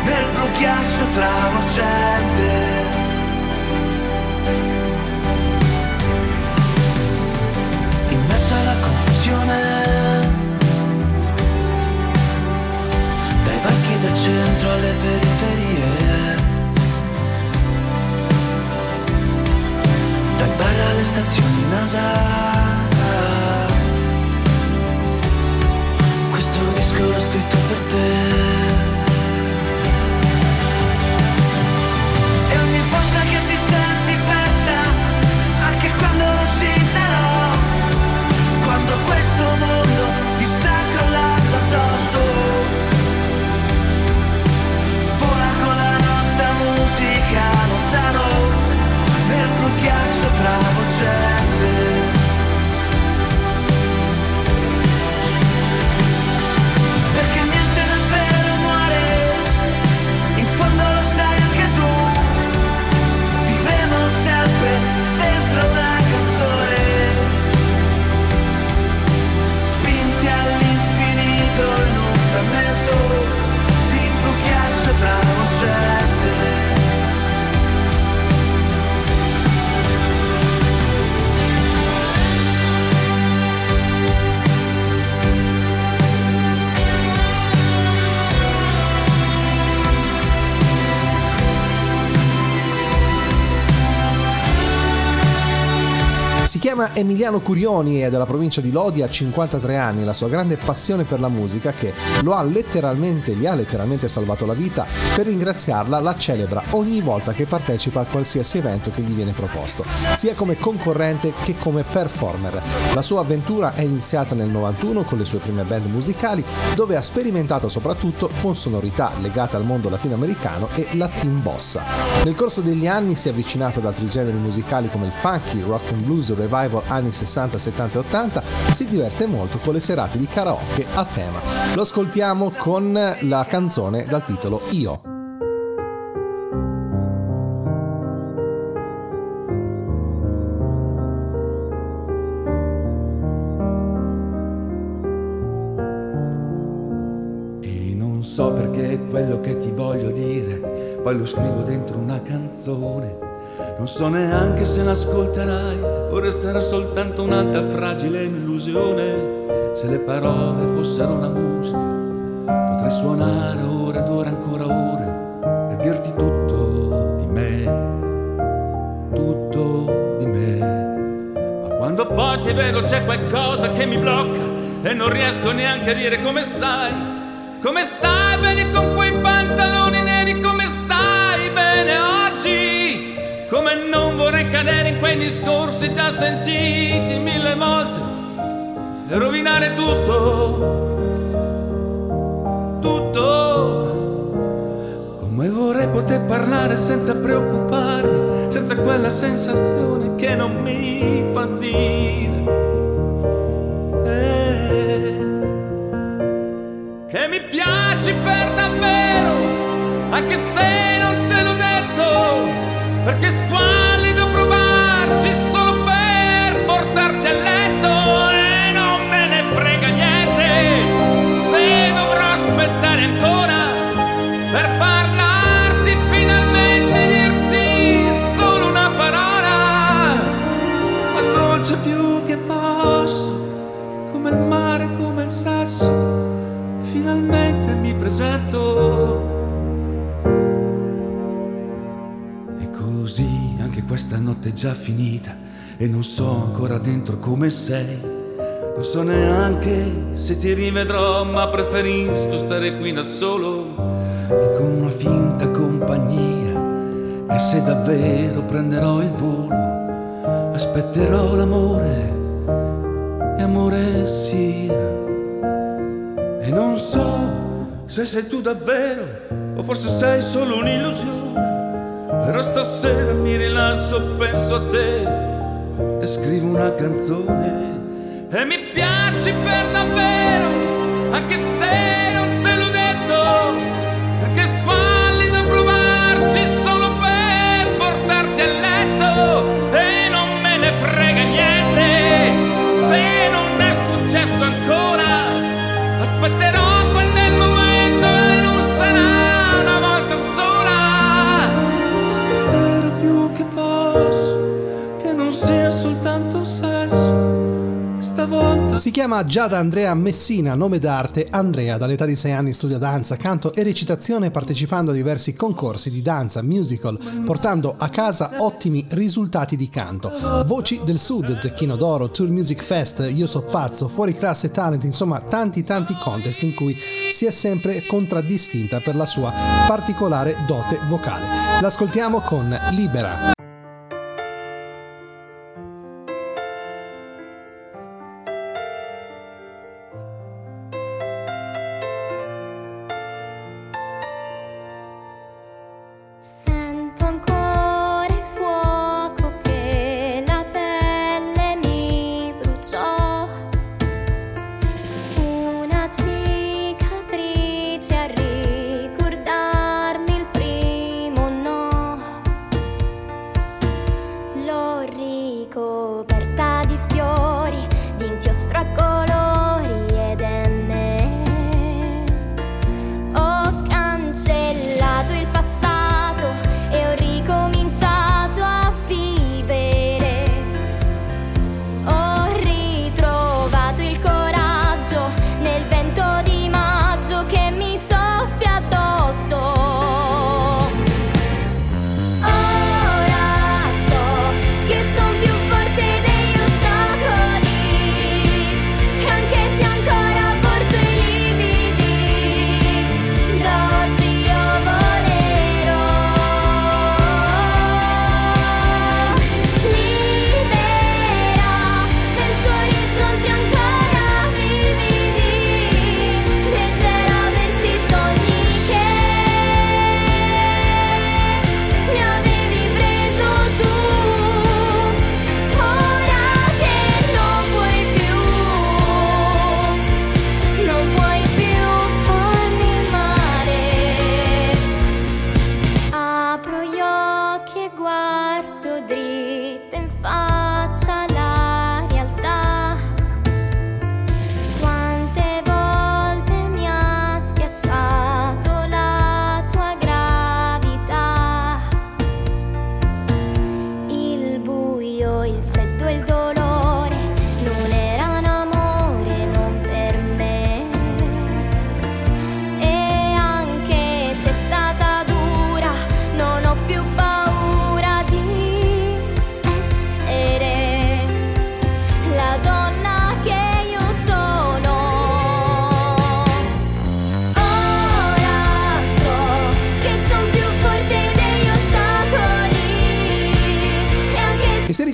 nel 0.04 0.26
blu 0.34 0.52
ghiaccio 0.58 1.06
travolgente. 1.14 2.86
In 8.10 8.26
mezzo 8.28 8.56
alla 8.56 8.76
confusione, 8.82 10.30
dai 13.44 13.60
varchi 13.62 14.00
del 14.00 14.18
centro 14.18 14.72
alle 14.72 14.94
periferie. 15.02 16.46
Dal 20.38 20.50
bar 20.56 20.80
alle 20.92 21.04
stazioni 21.04 21.64
NASA 21.70 22.48
questo 26.30 26.60
disco 26.76 27.12
l'ho 27.12 27.20
scritto 27.20 27.57
perderte. 27.68 28.57
Emiliano 97.18 97.42
Curioni, 97.42 97.98
è 97.98 98.12
della 98.12 98.28
provincia 98.28 98.62
di 98.62 98.70
Lodi, 98.72 99.02
ha 99.02 99.10
53 99.10 99.76
anni, 99.76 100.04
la 100.04 100.14
sua 100.14 100.30
grande 100.30 100.56
passione 100.56 101.04
per 101.04 101.20
la 101.20 101.30
musica 101.30 101.72
che 101.72 101.92
lo 102.22 102.36
ha 102.36 102.44
letteralmente, 102.44 103.34
gli 103.34 103.48
ha 103.48 103.56
letteralmente 103.56 104.08
salvato 104.08 104.46
la 104.46 104.54
vita, 104.54 104.86
per 105.16 105.26
ringraziarla 105.26 106.00
la 106.00 106.16
celebra 106.16 106.62
ogni 106.72 107.02
volta 107.02 107.32
che 107.32 107.48
partecipa 107.48 108.02
a 108.02 108.06
qualsiasi 108.06 108.60
evento 108.60 108.92
che 108.92 109.02
gli 109.02 109.14
viene 109.14 109.32
proposto, 109.32 109.84
sia 110.16 110.36
come 110.36 110.60
concorrente 110.60 111.34
che 111.42 111.56
come 111.58 111.84
performer. 111.84 112.62
La 112.94 113.02
sua 113.02 113.22
avventura 113.22 113.74
è 113.74 113.82
iniziata 113.82 114.36
nel 114.36 114.50
91 114.50 115.02
con 115.02 115.18
le 115.18 115.26
sue 115.26 115.40
prime 115.40 115.64
band 115.64 115.88
musicali, 115.88 116.46
dove 116.76 116.98
ha 116.98 117.02
sperimentato 117.02 117.68
soprattutto 117.68 118.30
con 118.42 118.56
sonorità 118.56 119.14
legate 119.22 119.56
al 119.56 119.66
mondo 119.66 119.90
latinoamericano 119.90 120.70
e 120.76 120.90
latin 120.92 121.42
bossa. 121.42 121.84
Nel 122.24 122.36
corso 122.36 122.62
degli 122.62 122.86
anni 122.86 123.16
si 123.16 123.28
è 123.28 123.32
avvicinato 123.32 123.80
ad 123.80 123.86
altri 123.86 124.08
generi 124.08 124.38
musicali 124.38 124.88
come 124.92 125.08
il 125.08 125.14
funky, 125.14 125.64
rock 125.64 125.94
and 125.94 126.04
blues, 126.04 126.32
revival 126.36 126.84
anni 126.86 127.06
60, 127.14 127.58
70 127.58 127.98
e 127.98 128.02
80, 128.02 128.44
si 128.72 128.88
diverte 128.88 129.26
molto 129.26 129.58
con 129.60 129.74
le 129.74 129.80
serate 129.80 130.18
di 130.18 130.28
karaoke 130.28 130.86
a 130.94 131.06
tema. 131.06 131.40
Lo 131.76 131.82
ascoltiamo 131.82 132.52
con 132.58 133.16
la 133.22 133.46
canzone 133.48 134.06
dal 134.06 134.24
titolo 134.24 134.62
Io. 134.72 135.02
E 147.62 147.94
non 147.96 148.24
so 148.24 148.52
perché 148.54 149.00
quello 149.10 149.40
che 149.42 149.58
ti 149.58 149.72
voglio 149.72 150.12
dire, 150.12 151.00
poi 151.04 151.18
lo 151.18 151.26
scrivo 151.26 151.62
dentro 151.62 151.98
una 151.98 152.22
canzone. 152.22 153.26
Non 153.78 153.88
so 153.88 154.08
neanche 154.08 154.66
se 154.66 154.82
l'ascolterai 154.82 155.80
o 156.10 156.20
resterà 156.20 156.60
soltanto 156.62 157.22
un'altra 157.22 157.64
fragile 157.64 158.24
illusione. 158.24 159.76
Se 159.76 159.88
le 159.88 160.00
parole 160.00 160.66
fossero 160.74 161.14
una 161.14 161.28
musica, 161.28 161.78
potrei 162.70 162.90
suonare 162.90 163.62
ore 163.62 164.00
ed 164.00 164.10
ore 164.10 164.30
ancora 164.30 164.66
ore 164.66 165.74
e 165.74 165.78
dirti 165.78 166.10
tutto 166.10 167.18
di 167.20 167.28
me, 167.28 167.64
tutto 169.14 170.18
di 170.18 170.26
me. 170.26 170.56
Ma 171.62 171.76
quando 171.76 172.08
poi 172.08 172.42
ti 172.42 172.54
vedo 172.54 172.82
c'è 172.82 173.06
qualcosa 173.06 173.72
che 173.74 173.86
mi 173.86 174.00
blocca 174.00 174.42
e 174.82 174.94
non 174.96 175.10
riesco 175.12 175.52
neanche 175.52 175.92
a 175.92 175.94
dire 175.94 176.20
come 176.24 176.42
stai. 176.42 177.16
Come 177.64 177.84
stai 177.84 178.40
bene 178.40 178.72
con 178.72 178.96
quei 178.96 179.14
pantaloni 179.22 179.87
quei 185.08 185.20
discorsi 185.20 185.94
già 185.94 186.12
sentiti 186.12 187.18
mille 187.18 187.56
volte 187.56 188.00
e 189.08 189.18
rovinare 189.18 189.74
tutto, 189.74 190.58
tutto. 192.82 193.86
Come 195.18 195.50
vorrei 195.50 195.88
poter 195.88 196.26
parlare 196.26 196.76
senza 196.76 197.16
preoccuparmi, 197.16 198.52
senza 198.52 198.76
quella 198.76 199.10
sensazione 199.10 200.16
che 200.16 200.36
non 200.36 200.62
mi 200.62 201.30
fa 201.32 201.46
dire. 201.58 202.67
Notte 244.48 244.50
è 244.50 244.54
già 244.54 244.74
finita 244.74 245.36
e 245.78 245.88
non 245.88 246.04
so 246.04 246.30
ancora 246.30 246.78
dentro 246.78 247.18
come 247.18 247.50
sei. 247.50 248.00
Non 248.02 248.84
so 248.84 249.02
neanche 249.04 250.14
se 250.14 250.38
ti 250.38 250.54
rivedrò, 250.54 251.24
ma 251.24 251.48
preferisco 251.48 252.38
stare 252.38 252.78
qui 252.78 252.94
da 252.94 253.04
solo 253.04 253.76
che 254.28 254.52
con 254.56 254.72
una 254.72 254.90
finta 254.90 255.50
compagnia. 255.50 257.26
E 257.30 257.40
se 257.40 257.62
davvero 257.64 258.42
prenderò 258.44 259.02
il 259.02 259.12
volo, 259.12 260.54
aspetterò 260.54 261.36
l'amore 261.36 262.16
e 263.38 263.42
amore 263.42 264.08
sia. 264.08 264.96
E 266.42 266.52
non 266.52 266.78
so 266.78 267.06
se 267.86 268.06
sei 268.06 268.28
tu 268.28 268.42
davvero 268.42 269.06
o 269.56 269.64
forse 269.64 269.88
sei 269.88 270.22
solo 270.22 270.58
un'illusione. 270.58 271.27
Però 272.28 272.42
stasera 272.42 273.14
mi 273.14 273.38
rilasso, 273.38 274.02
penso 274.18 274.56
a 274.56 274.62
te 274.70 276.02
e 276.02 276.08
scrivo 276.08 276.48
una 276.48 276.74
canzone. 276.74 278.28
E 278.30 278.44
mi 278.44 278.58
piaci 278.74 279.32
per 279.46 279.70
davvero, 279.72 281.14
anche 281.14 281.38
se 281.58 281.97
Si 308.78 308.92
chiama 308.92 309.26
Giada 309.26 309.58
Andrea 309.58 309.94
Messina, 309.96 310.54
nome 310.54 310.78
d'arte 310.78 311.28
Andrea, 311.32 311.78
dall'età 311.78 312.06
di 312.06 312.16
6 312.16 312.32
anni 312.32 312.54
studia 312.54 312.78
danza, 312.78 313.18
canto 313.18 313.52
e 313.54 313.64
recitazione 313.64 314.30
partecipando 314.30 314.92
a 314.92 314.94
diversi 314.94 315.36
concorsi 315.36 315.90
di 315.90 316.04
danza, 316.04 316.44
musical, 316.44 316.98
portando 317.26 317.74
a 317.76 317.90
casa 317.90 318.36
ottimi 318.38 318.86
risultati 318.90 319.56
di 319.56 319.68
canto. 319.70 320.12
Voci 320.46 320.80
del 320.84 321.00
Sud, 321.00 321.40
Zecchino 321.40 321.76
d'Oro, 321.76 322.12
Tour 322.12 322.30
Music 322.30 322.62
Fest, 322.62 323.12
Io 323.14 323.26
so 323.26 323.42
pazzo, 323.42 323.88
Fuori 323.88 324.16
classe 324.16 324.52
talent, 324.52 324.84
insomma 324.84 325.22
tanti 325.22 325.64
tanti 325.64 325.96
contest 325.96 326.44
in 326.44 326.54
cui 326.54 326.78
si 327.12 327.26
è 327.26 327.32
sempre 327.32 327.84
contraddistinta 327.86 328.80
per 328.80 328.96
la 328.96 329.08
sua 329.08 329.34
particolare 329.68 330.36
dote 330.46 330.78
vocale. 330.88 331.26
L'ascoltiamo 331.62 332.22
con 332.22 332.58
Libera. 332.72 333.37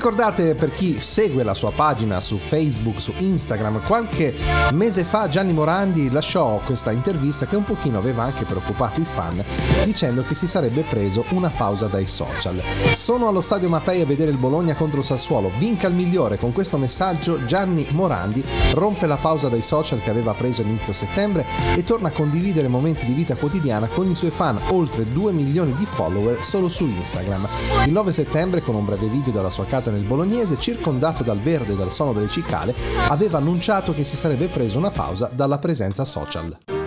Ricordate 0.04 0.56
per 0.56 0.70
chi 0.70 1.00
segue 1.00 1.44
la 1.44 1.54
sua 1.54 1.72
pagina 1.72 2.20
su 2.20 2.38
Facebook, 2.38 3.00
su 3.00 3.14
Instagram, 3.20 3.82
qualche 3.84 4.36
mese 4.74 5.06
fa 5.06 5.30
Gianni 5.30 5.54
Morandi 5.54 6.12
lasciò 6.12 6.60
questa 6.66 6.92
intervista 6.92 7.46
che 7.46 7.56
un 7.56 7.64
pochino 7.64 8.00
aveva 8.00 8.24
anche 8.24 8.44
preoccupato 8.44 9.00
i 9.00 9.06
fan 9.06 9.42
dicendo 9.86 10.24
che 10.24 10.36
si 10.36 10.46
sarebbe 10.46 10.82
preso 10.82 11.24
una 11.30 11.48
pausa 11.48 11.88
dai 11.88 12.06
social. 12.06 12.62
Sono 12.96 13.30
allo 13.30 13.40
stadio 13.40 13.70
Mapei 13.70 14.02
a 14.02 14.06
vedere 14.06 14.30
il 14.30 14.38
Bologna 14.38 14.76
contro 14.76 15.00
il 15.00 15.06
Sassuolo, 15.06 15.50
vinca 15.58 15.88
il 15.88 15.94
migliore. 15.94 16.38
Con 16.38 16.52
questo 16.52 16.78
messaggio 16.78 17.46
Gianni 17.46 17.88
Morandi 17.92 18.44
rompe 18.74 19.08
la 19.08 19.16
pausa 19.16 19.48
dai 19.48 19.62
social 19.62 20.02
che 20.02 20.10
aveva 20.10 20.34
preso 20.34 20.64
inizio 20.64 20.92
settembre 20.92 21.46
e 21.78 21.84
torna 21.86 22.10
a 22.10 22.12
condividere 22.12 22.68
momenti 22.68 23.06
di 23.06 23.14
vita 23.14 23.36
quotidiana 23.36 23.88
con 23.88 24.10
i 24.10 24.16
suoi 24.16 24.32
fan, 24.32 24.60
oltre 24.68 25.10
2 25.10 25.32
milioni 25.32 25.74
di 25.76 25.86
follower 25.86 26.44
solo 26.44 26.68
su 26.68 26.84
Instagram. 26.84 27.48
Il 27.86 27.94
9 27.94 28.12
settembre, 28.12 28.62
con 28.62 28.76
un 28.76 28.84
breve 28.84 29.08
video 29.08 29.32
dalla 29.32 29.50
sua 29.50 29.64
casa 29.64 29.92
nel 29.94 30.04
Bolognese, 30.04 30.58
circondato 30.60 31.24
dal 31.24 31.40
verde 31.40 31.74
e 31.74 31.76
dal 31.76 31.92
suono 31.92 32.14
delle 32.14 32.30
cicale, 32.30 32.76
aveva 33.08 33.38
annunciato 33.38 33.94
che 33.94 34.04
si 34.04 34.16
sarebbe 34.16 34.48
preso 34.48 34.78
una 34.78 34.92
pausa 34.92 35.30
dalla 35.34 35.60
presenza 35.60 36.04
social. 36.04 36.83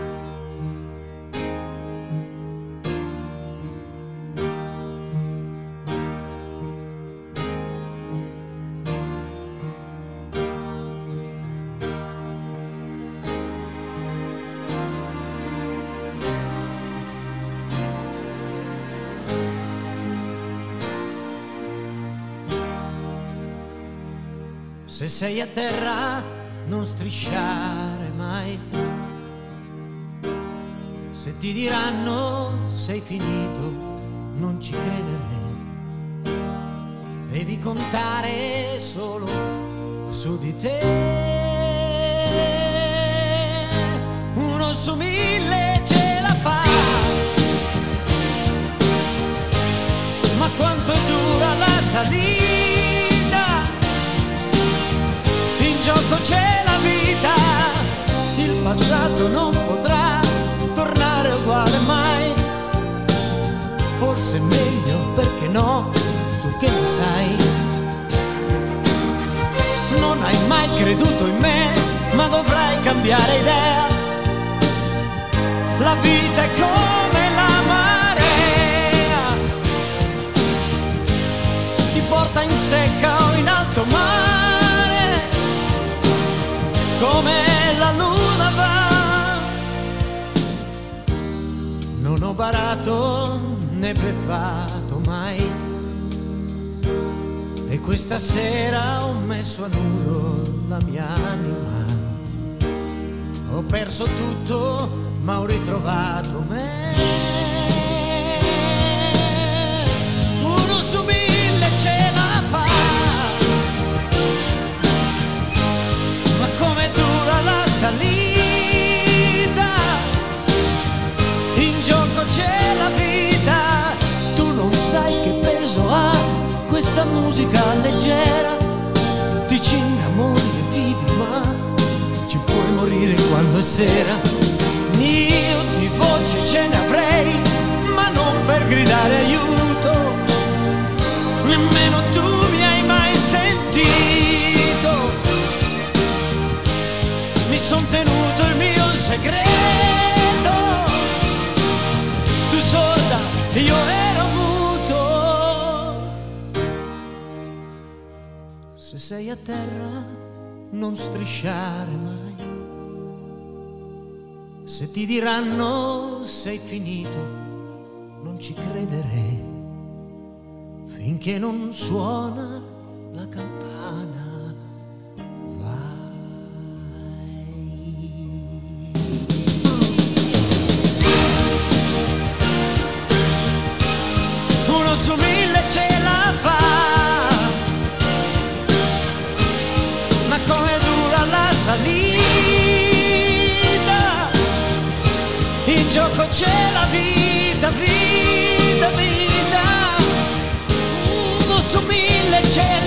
Sei 25.16 25.40
a 25.40 25.46
terra 25.46 26.22
non 26.66 26.84
strisciare 26.84 28.10
mai. 28.14 28.60
Se 31.10 31.38
ti 31.38 31.54
diranno 31.54 32.68
sei 32.68 33.00
finito, 33.00 33.62
non 34.34 34.60
ci 34.60 34.72
credere. 34.72 36.34
Devi 37.28 37.58
contare 37.60 38.78
solo 38.78 39.26
su 40.10 40.38
di 40.38 40.54
te. 40.54 40.80
Uno 44.34 44.74
su 44.74 44.96
mille 44.96 45.75
che 66.58 66.70
ne 66.70 66.86
sai. 66.86 67.36
Non 69.98 70.22
hai 70.22 70.38
mai 70.46 70.68
creduto 70.76 71.26
in 71.26 71.36
me, 71.38 71.74
ma 72.14 72.26
dovrai 72.28 72.80
cambiare 72.82 73.36
idea. 73.38 73.86
La 75.78 75.94
vita 76.00 76.42
è 76.42 76.48
come 76.54 77.30
la 77.34 77.62
marea, 77.66 79.24
ti 81.92 82.00
porta 82.08 82.42
in 82.42 82.50
secca 82.50 83.16
o 83.24 83.34
in 83.34 83.48
alto 83.48 83.84
mare 83.84 85.22
come 86.98 87.44
la 87.78 87.90
luna 87.92 88.50
va. 88.56 88.88
Non 92.00 92.22
ho 92.22 92.32
barato 92.32 93.40
né 93.72 93.92
bleffato 93.92 94.75
questa 97.86 98.18
sera 98.18 99.06
ho 99.06 99.12
messo 99.12 99.64
a 99.64 99.68
nudo 99.68 100.42
la 100.68 100.78
mia 100.84 101.06
anima. 101.06 101.84
Ho 103.52 103.62
perso 103.62 104.04
tutto, 104.04 104.90
ma 105.20 105.38
ho 105.38 105.46
ritrovato 105.46 106.44
me. 106.48 107.35
Questa 126.76 127.04
musica 127.04 127.62
leggera. 127.80 128.54
Ti 129.48 129.62
ci 129.62 129.78
innamori 129.78 130.40
e 130.40 130.62
vivi, 130.72 131.10
ma 131.16 131.40
ci 132.28 132.38
puoi 132.44 132.70
morire 132.74 133.14
quando 133.30 133.60
è 133.60 133.62
sera. 133.62 134.14
Io 134.98 135.58
di 135.78 135.88
voce 135.96 136.44
ce 136.44 136.68
ne 136.68 136.76
avrei, 136.76 137.40
ma 137.94 138.10
non 138.10 138.44
per 138.44 138.68
gridare 138.68 139.16
aiuto. 139.16 139.92
Nemmeno 141.46 142.02
tu 142.12 142.28
mi 142.50 142.62
hai 142.62 142.82
mai 142.84 143.14
sentito 143.14 144.92
mi 147.48 147.58
son 147.58 147.88
tenuto 147.88 148.42
il 148.50 148.56
mio 148.56 148.84
segreto. 148.96 150.54
Tu 152.50 152.58
sorda, 152.60 153.18
io 153.54 153.74
ero 153.74 153.95
Se 158.96 159.02
sei 159.02 159.28
a 159.28 159.36
terra, 159.36 160.06
non 160.70 160.96
strisciare 160.96 161.96
mai. 161.96 162.34
Se 164.64 164.90
ti 164.90 165.04
diranno 165.04 166.24
sei 166.24 166.56
finito, 166.56 167.18
non 168.22 168.40
ci 168.40 168.54
credere. 168.54 169.38
Finché 170.86 171.36
non 171.36 171.74
suona 171.74 172.62
la 173.12 173.28
campana. 173.28 174.15
Gioco 196.16 196.28
c'è 196.30 196.72
la 196.72 196.86
vita, 196.86 197.70
vita, 197.70 198.88
vita. 198.88 199.96
Uno 201.44 201.60
su 201.60 201.80
mille 201.80 202.42
ce 202.42 202.84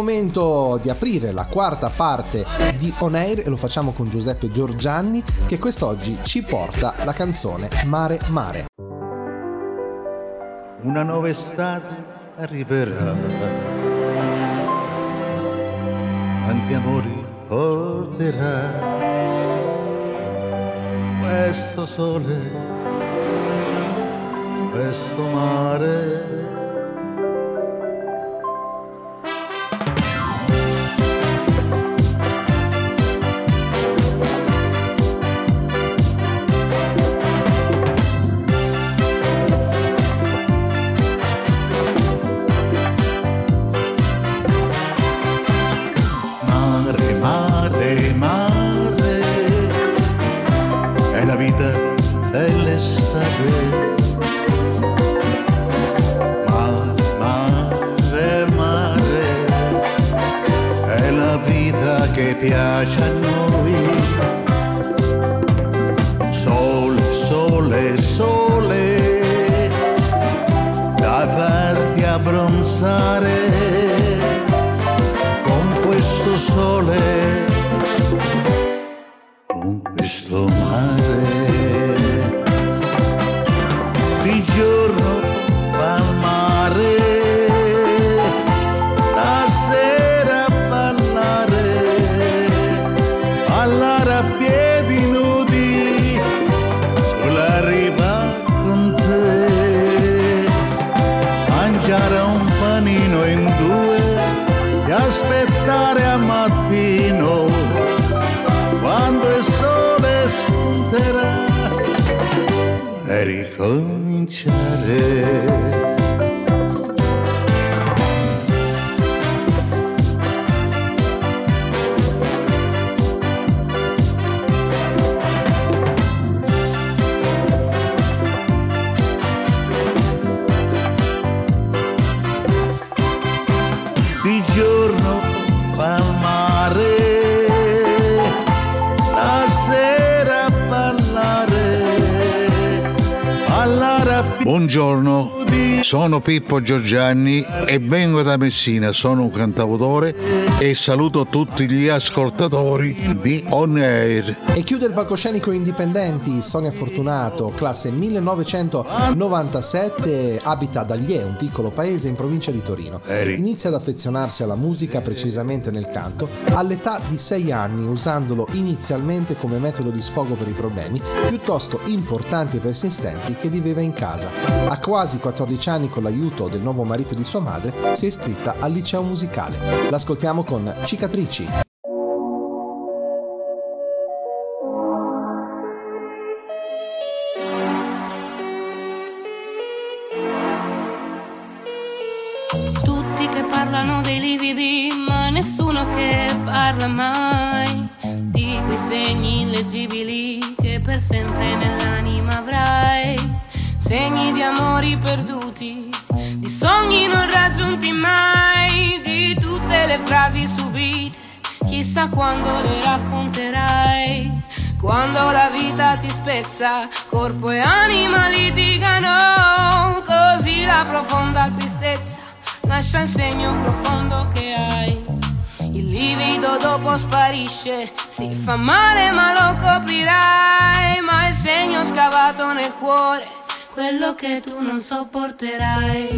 momento 0.00 0.78
di 0.82 0.88
aprire 0.88 1.30
la 1.30 1.44
quarta 1.44 1.90
parte 1.90 2.46
di 2.78 2.90
On 3.00 3.14
Air 3.14 3.40
e 3.40 3.50
lo 3.50 3.56
facciamo 3.58 3.92
con 3.92 4.08
Giuseppe 4.08 4.50
Giorgianni 4.50 5.22
che 5.46 5.58
quest'oggi 5.58 6.16
ci 6.22 6.42
porta 6.42 6.94
la 7.04 7.12
canzone 7.12 7.68
Mare 7.84 8.18
Mare. 8.28 8.64
Una 10.82 11.02
nuova 11.02 11.28
estate 11.28 11.94
arriverà, 12.38 13.14
tanti 16.46 16.72
amori 16.72 17.26
porterà 17.46 18.72
questo 21.20 21.84
sole, 21.84 22.38
questo 24.72 25.26
mare 25.26 26.59
Buongiorno, 144.72 145.32
sono 145.80 146.20
Pippo 146.20 146.62
Giorgianni 146.62 147.44
e 147.66 147.80
vengo 147.80 148.22
da 148.22 148.36
Messina, 148.36 148.92
sono 148.92 149.22
un 149.22 149.32
cantautore 149.32 150.14
e 150.62 150.74
saluto 150.74 151.24
tutti 151.24 151.66
gli 151.66 151.88
ascoltatori 151.88 153.16
di 153.22 153.42
On 153.48 153.78
Air. 153.78 154.36
E 154.52 154.62
chiude 154.62 154.84
il 154.84 154.92
palcoscenico 154.92 155.52
indipendenti 155.52 156.42
Sonia 156.42 156.70
Fortunato, 156.70 157.50
classe 157.56 157.90
1997, 157.90 160.38
abita 160.42 160.80
ad 160.80 160.90
Aglie, 160.90 161.22
un 161.22 161.36
piccolo 161.38 161.70
paese 161.70 162.08
in 162.08 162.14
provincia 162.14 162.50
di 162.50 162.62
Torino. 162.62 163.00
Inizia 163.34 163.70
ad 163.70 163.76
affezionarsi 163.76 164.42
alla 164.42 164.54
musica, 164.54 165.00
precisamente 165.00 165.70
nel 165.70 165.88
canto, 165.88 166.28
all'età 166.52 167.00
di 167.08 167.16
6 167.16 167.52
anni, 167.52 167.86
usandolo 167.86 168.46
inizialmente 168.52 169.36
come 169.36 169.56
metodo 169.56 169.88
di 169.88 170.02
sfogo 170.02 170.34
per 170.34 170.48
i 170.48 170.52
problemi 170.52 171.00
piuttosto 171.26 171.80
importanti 171.84 172.58
e 172.58 172.60
persistenti 172.60 173.34
che 173.34 173.48
viveva 173.48 173.80
in 173.80 173.94
casa. 173.94 174.28
A 174.68 174.78
quasi 174.78 175.20
14 175.20 175.70
anni, 175.70 175.88
con 175.88 176.02
l'aiuto 176.02 176.48
del 176.48 176.60
nuovo 176.60 176.84
marito 176.84 177.14
di 177.14 177.24
sua 177.24 177.40
madre, 177.40 177.72
si 177.94 178.04
è 178.04 178.08
iscritta 178.08 178.56
al 178.58 178.72
liceo 178.72 179.00
musicale. 179.00 179.88
L'ascoltiamo 179.88 180.48
con 180.50 180.74
Cicatrici. 180.82 181.46
Tutti 192.82 193.28
che 193.28 193.44
parlano 193.48 194.02
dei 194.02 194.18
lividi, 194.18 194.88
ma 195.06 195.30
nessuno 195.30 195.88
che 195.94 196.36
parla 196.42 196.88
mai 196.88 197.78
di 198.22 198.60
quei 198.66 198.78
segni 198.78 199.42
illegibili 199.42 200.56
che 200.60 200.80
per 200.82 201.00
sempre 201.00 201.54
nell'anima 201.54 202.38
avrai 202.38 203.30
Segni 203.80 204.30
di 204.32 204.42
amori 204.42 204.96
perduti, 204.98 205.88
di 206.36 206.48
sogni 206.48 207.06
non 207.06 207.28
raggiunti 207.30 207.90
mai, 207.90 209.00
di 209.02 209.34
tutte 209.40 209.86
le 209.86 209.98
frasi 210.04 210.46
subite, 210.46 211.16
chissà 211.66 212.08
quando 212.08 212.60
le 212.60 212.82
racconterai. 212.84 214.42
Quando 214.78 215.30
la 215.30 215.50
vita 215.50 215.96
ti 215.96 216.08
spezza, 216.08 216.88
corpo 217.08 217.50
e 217.50 217.58
anima 217.58 218.28
litigano, 218.28 220.00
così 220.04 220.64
la 220.64 220.86
profonda 220.88 221.50
tristezza 221.56 222.20
lascia 222.62 223.00
il 223.00 223.08
segno 223.08 223.60
profondo 223.62 224.28
che 224.32 224.54
hai. 224.54 225.02
Il 225.72 225.86
livido 225.86 226.56
dopo 226.58 226.96
sparisce, 226.96 227.92
si 228.08 228.30
fa 228.30 228.56
male 228.56 229.10
ma 229.10 229.32
lo 229.32 229.58
coprirai, 229.58 231.00
ma 231.00 231.28
il 231.28 231.34
segno 231.34 231.84
scavato 231.84 232.52
nel 232.52 232.72
cuore, 232.74 233.26
quello 233.72 234.14
che 234.14 234.40
tu 234.44 234.60
non 234.60 234.80
sopporterai. 234.80 236.08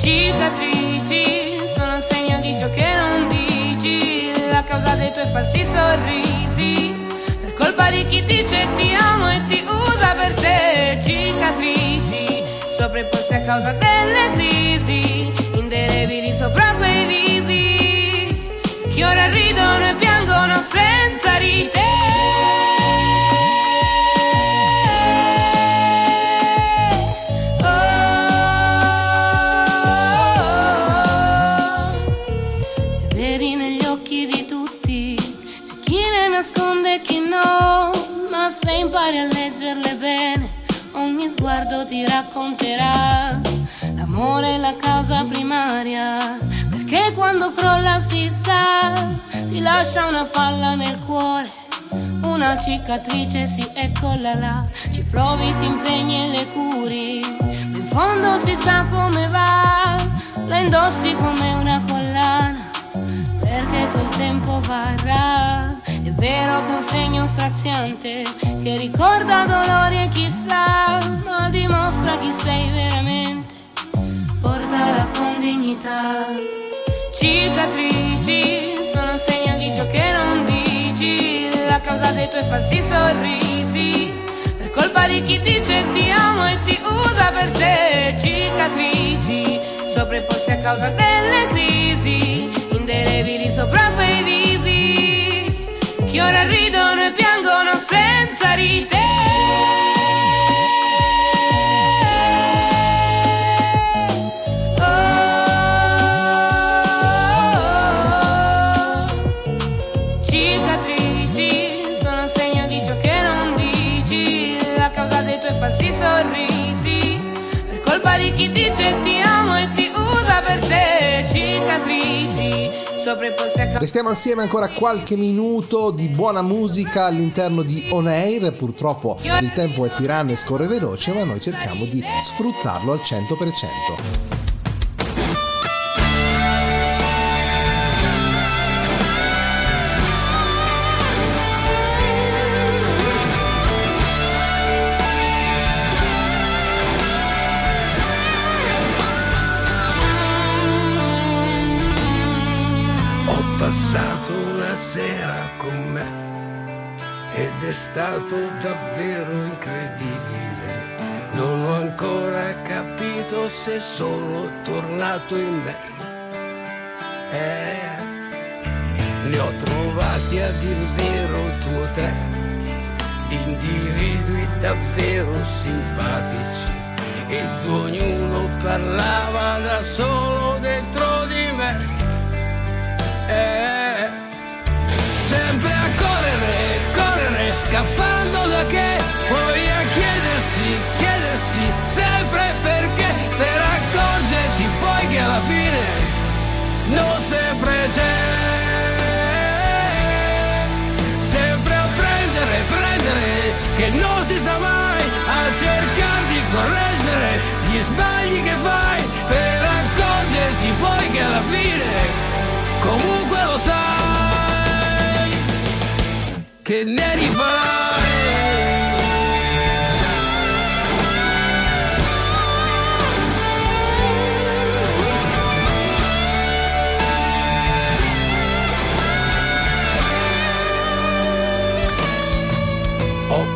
Cicatrici 0.00 1.58
sono 1.68 2.00
segno 2.00 2.40
di 2.40 2.56
ciò 2.58 2.70
che 2.70 2.86
non 2.94 3.28
dici, 3.28 4.30
la 4.50 4.64
causa 4.64 4.94
dei 4.94 5.12
tuoi 5.12 5.28
falsi 5.30 5.64
sorrisi. 5.64 7.08
Colpa 7.56 7.90
di 7.90 8.06
chi 8.06 8.24
dice 8.24 8.66
ti 8.76 8.94
amo 8.94 9.30
e 9.30 9.40
ti 9.48 9.62
usa 9.64 10.14
per 10.14 10.32
sé. 10.32 10.98
Cicatrici 11.02 12.42
sovrapposte 12.70 13.34
a 13.34 13.40
causa 13.42 13.72
delle 13.72 14.30
crisi 14.34 15.30
indelebili 15.54 16.32
sopra 16.32 16.72
quei 16.76 17.04
visi 17.04 18.50
che 18.88 19.04
ora 19.04 19.28
ridono 19.28 19.90
e 19.90 19.94
piangono 19.96 20.60
senza 20.60 21.36
ridere 21.36 22.59
sguardo 41.60 41.84
ti 41.84 42.06
racconterà. 42.06 43.38
L'amore 43.94 44.54
è 44.54 44.58
la 44.58 44.74
causa 44.76 45.24
primaria, 45.24 46.38
perché 46.70 47.12
quando 47.14 47.50
crolla 47.52 48.00
si 48.00 48.28
sa, 48.28 49.10
ti 49.46 49.60
lascia 49.60 50.06
una 50.06 50.24
falla 50.24 50.74
nel 50.74 50.98
cuore. 51.04 51.50
Una 52.22 52.56
cicatrice, 52.58 53.46
sì, 53.46 53.68
eccola 53.74 54.34
là. 54.34 54.62
Ci 54.90 55.04
provi, 55.04 55.54
ti 55.58 55.66
impegni 55.66 56.24
e 56.24 56.28
le 56.28 56.46
curi. 56.50 57.20
Ma 57.38 57.76
in 57.76 57.86
fondo 57.86 58.38
si 58.44 58.56
sa 58.56 58.86
come 58.86 59.26
va. 59.28 59.98
La 60.46 60.58
indossi 60.58 61.14
come 61.14 61.54
una 61.54 61.82
collana 61.86 62.70
perché 63.40 63.88
quel 63.92 64.08
tempo 64.16 64.60
varrà. 64.60 65.78
È 66.02 66.12
vero 66.12 66.64
che 66.64 66.72
un 66.72 66.82
segno 66.82 67.26
straziante 67.26 68.22
che 68.62 68.76
ricorda 68.78 69.44
dolori 69.44 70.02
e 70.02 70.08
chissà, 70.08 70.98
ma 71.24 71.48
dimostra 71.50 72.16
chi 72.16 72.32
sei 72.32 72.70
veramente. 72.70 73.46
Portala 74.40 75.06
con 75.14 75.38
dignità. 75.38 76.24
Cicatrici 77.12 78.82
sono 78.90 79.18
segno 79.18 79.58
di 79.58 79.74
ciò 79.74 79.86
che 79.88 80.10
non 80.12 80.46
dici, 80.46 81.50
la 81.68 81.80
causa 81.82 82.12
dei 82.12 82.30
tuoi 82.30 82.44
falsi 82.44 82.80
sorrisi. 82.80 84.10
Per 84.56 84.70
colpa 84.70 85.06
di 85.06 85.22
chi 85.22 85.38
dice 85.40 85.84
ti 85.92 86.10
amo 86.10 86.48
e 86.48 86.58
ti 86.64 86.78
usa 86.82 87.30
per 87.30 87.50
sé. 87.50 88.16
Cicatrici 88.18 89.60
sovrapposte 89.86 90.52
a 90.52 90.58
causa 90.58 90.88
delle 90.88 91.46
crisi 91.48 92.48
indelebili 92.70 93.50
sopra 93.50 93.90
quei 93.94 94.22
visi 94.22 94.49
che 96.10 96.20
ora 96.20 96.42
ridono 96.42 97.04
e 97.04 97.12
piangono 97.12 97.76
senza 97.76 98.54
tuoi 115.38 115.54
falsi 115.58 115.92
sorrisi. 115.92 117.20
Per 117.68 117.80
colpa 117.80 118.16
di 118.16 118.32
chi 118.32 118.50
dice 118.50 118.96
ti 119.02 119.20
amo 119.20 119.56
e 119.58 119.68
ti 119.74 119.90
usa 119.94 120.42
per 120.44 120.60
sé, 120.60 121.24
cicatrici 121.32 122.69
Restiamo 123.78 124.10
assieme 124.10 124.42
ancora 124.42 124.68
qualche 124.68 125.16
minuto 125.16 125.90
di 125.90 126.08
buona 126.08 126.42
musica 126.42 127.06
all'interno 127.06 127.62
di 127.62 127.86
On 127.90 128.06
Air. 128.06 128.52
Purtroppo 128.52 129.18
il 129.22 129.52
tempo 129.52 129.86
è 129.86 129.92
tiranno 129.92 130.32
e 130.32 130.36
scorre 130.36 130.66
veloce, 130.66 131.12
ma 131.12 131.24
noi 131.24 131.40
cerchiamo 131.40 131.86
di 131.86 132.02
sfruttarlo 132.22 132.92
al 132.92 133.00
100%. 133.02 134.29
Stato 157.90 158.36
davvero 158.62 159.32
incredibile. 159.32 160.96
Non 161.32 161.64
ho 161.64 161.74
ancora 161.74 162.54
capito 162.62 163.48
se 163.48 163.80
sono 163.80 164.48
tornato 164.62 165.36
in 165.36 165.62
me. 165.64 165.76
Eh, 167.32 167.96
li 169.28 169.38
ho 169.38 169.52
trovati 169.64 170.40
a 170.40 170.50
dir 170.52 170.76
vero 170.94 171.42
due 171.64 171.82
o 171.82 171.90
tre, 171.92 172.14
individui 173.28 174.46
davvero 174.60 175.42
simpatici 175.44 176.70
ed 177.28 177.68
ognuno 177.68 178.48
parlava 178.62 179.58
da 179.58 179.82
solo 179.82 180.58
dentro 180.60 181.26
di 181.26 181.56
me. 181.56 181.89
C'è. 197.90 198.14
Sempre 201.20 201.74
a 201.74 201.86
prendere, 201.96 202.62
prendere, 202.68 203.52
che 203.76 203.88
non 203.90 204.24
si 204.24 204.38
sa 204.38 204.58
mai, 204.58 205.02
a 205.26 205.54
cercare 205.58 206.26
di 206.28 206.40
correggere 206.52 207.40
gli 207.68 207.80
sbagli 207.80 208.42
che 208.42 208.54
fai, 208.62 209.02
per 209.28 209.62
accorgerti 209.78 210.72
poi 210.78 211.10
che 211.10 211.20
alla 211.20 211.42
fine 211.42 211.90
comunque 212.80 213.44
lo 213.44 213.58
sai 213.58 215.30
che 216.62 216.84
ne 216.84 217.14
rifarai. 217.16 217.59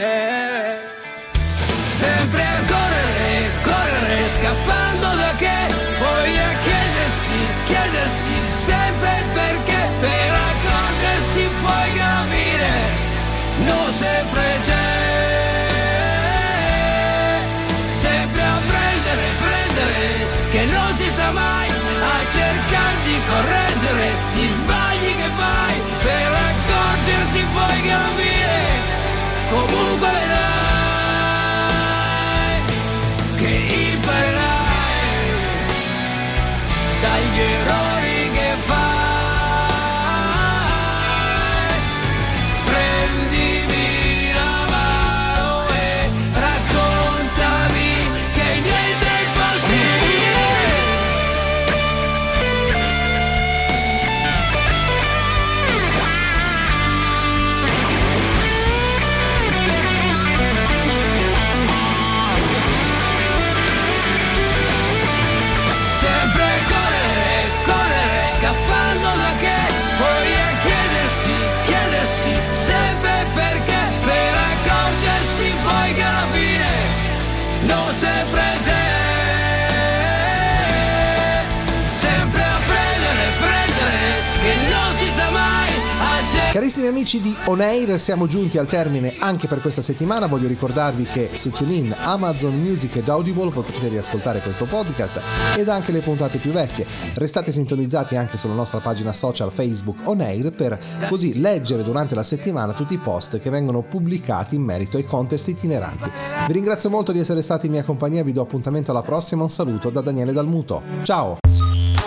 Sempre 0.00 0.16
a 2.42 2.64
correre, 2.64 3.50
correre, 3.60 4.28
scappando 4.30 5.14
da 5.14 5.34
che, 5.36 5.66
poi 5.98 6.38
a 6.38 6.52
chiedersi, 6.64 7.36
chiedersi 7.66 8.32
sempre 8.48 9.22
perché, 9.34 9.76
per 10.00 10.32
accorgersi 10.32 11.50
poi 11.60 11.92
capire, 11.92 12.70
non 13.66 13.92
sempre 13.92 14.58
c'è. 14.64 14.88
Sempre 17.92 18.40
a 18.40 18.58
prendere, 18.66 19.22
prendere, 19.38 20.26
che 20.50 20.64
non 20.64 20.94
si 20.94 21.10
sa 21.10 21.30
mai, 21.30 21.68
a 21.68 22.24
cercare 22.32 22.96
di 23.04 23.20
correggere 23.28 24.14
gli 24.32 24.48
sbagli 24.48 24.69
Carissimi 86.70 86.96
amici 86.96 87.20
di 87.20 87.36
On 87.46 87.60
Air, 87.60 87.98
siamo 87.98 88.26
giunti 88.26 88.56
al 88.56 88.68
termine 88.68 89.16
anche 89.18 89.48
per 89.48 89.60
questa 89.60 89.82
settimana. 89.82 90.28
Voglio 90.28 90.46
ricordarvi 90.46 91.02
che 91.02 91.30
su 91.32 91.50
TuneIn, 91.50 91.92
Amazon 91.98 92.56
Music 92.60 92.94
ed 92.94 93.08
Audible 93.08 93.50
potrete 93.50 93.88
riascoltare 93.88 94.38
questo 94.38 94.66
podcast 94.66 95.20
ed 95.56 95.68
anche 95.68 95.90
le 95.90 95.98
puntate 95.98 96.38
più 96.38 96.52
vecchie. 96.52 96.86
Restate 97.14 97.50
sintonizzati 97.50 98.14
anche 98.14 98.36
sulla 98.36 98.54
nostra 98.54 98.78
pagina 98.78 99.12
social 99.12 99.50
Facebook 99.50 99.98
On 100.04 100.20
Air 100.20 100.52
per 100.52 100.78
così 101.08 101.40
leggere 101.40 101.82
durante 101.82 102.14
la 102.14 102.22
settimana 102.22 102.72
tutti 102.72 102.94
i 102.94 102.98
post 102.98 103.40
che 103.40 103.50
vengono 103.50 103.82
pubblicati 103.82 104.54
in 104.54 104.62
merito 104.62 104.96
ai 104.96 105.04
contest 105.04 105.48
itineranti. 105.48 106.08
Vi 106.46 106.52
ringrazio 106.52 106.88
molto 106.88 107.10
di 107.10 107.18
essere 107.18 107.42
stati 107.42 107.66
in 107.66 107.72
mia 107.72 107.82
compagnia, 107.82 108.22
vi 108.22 108.32
do 108.32 108.42
appuntamento 108.42 108.92
alla 108.92 109.02
prossima. 109.02 109.42
Un 109.42 109.50
saluto 109.50 109.90
da 109.90 110.02
Daniele 110.02 110.32
Dalmuto. 110.32 110.82
Ciao! 111.02 111.59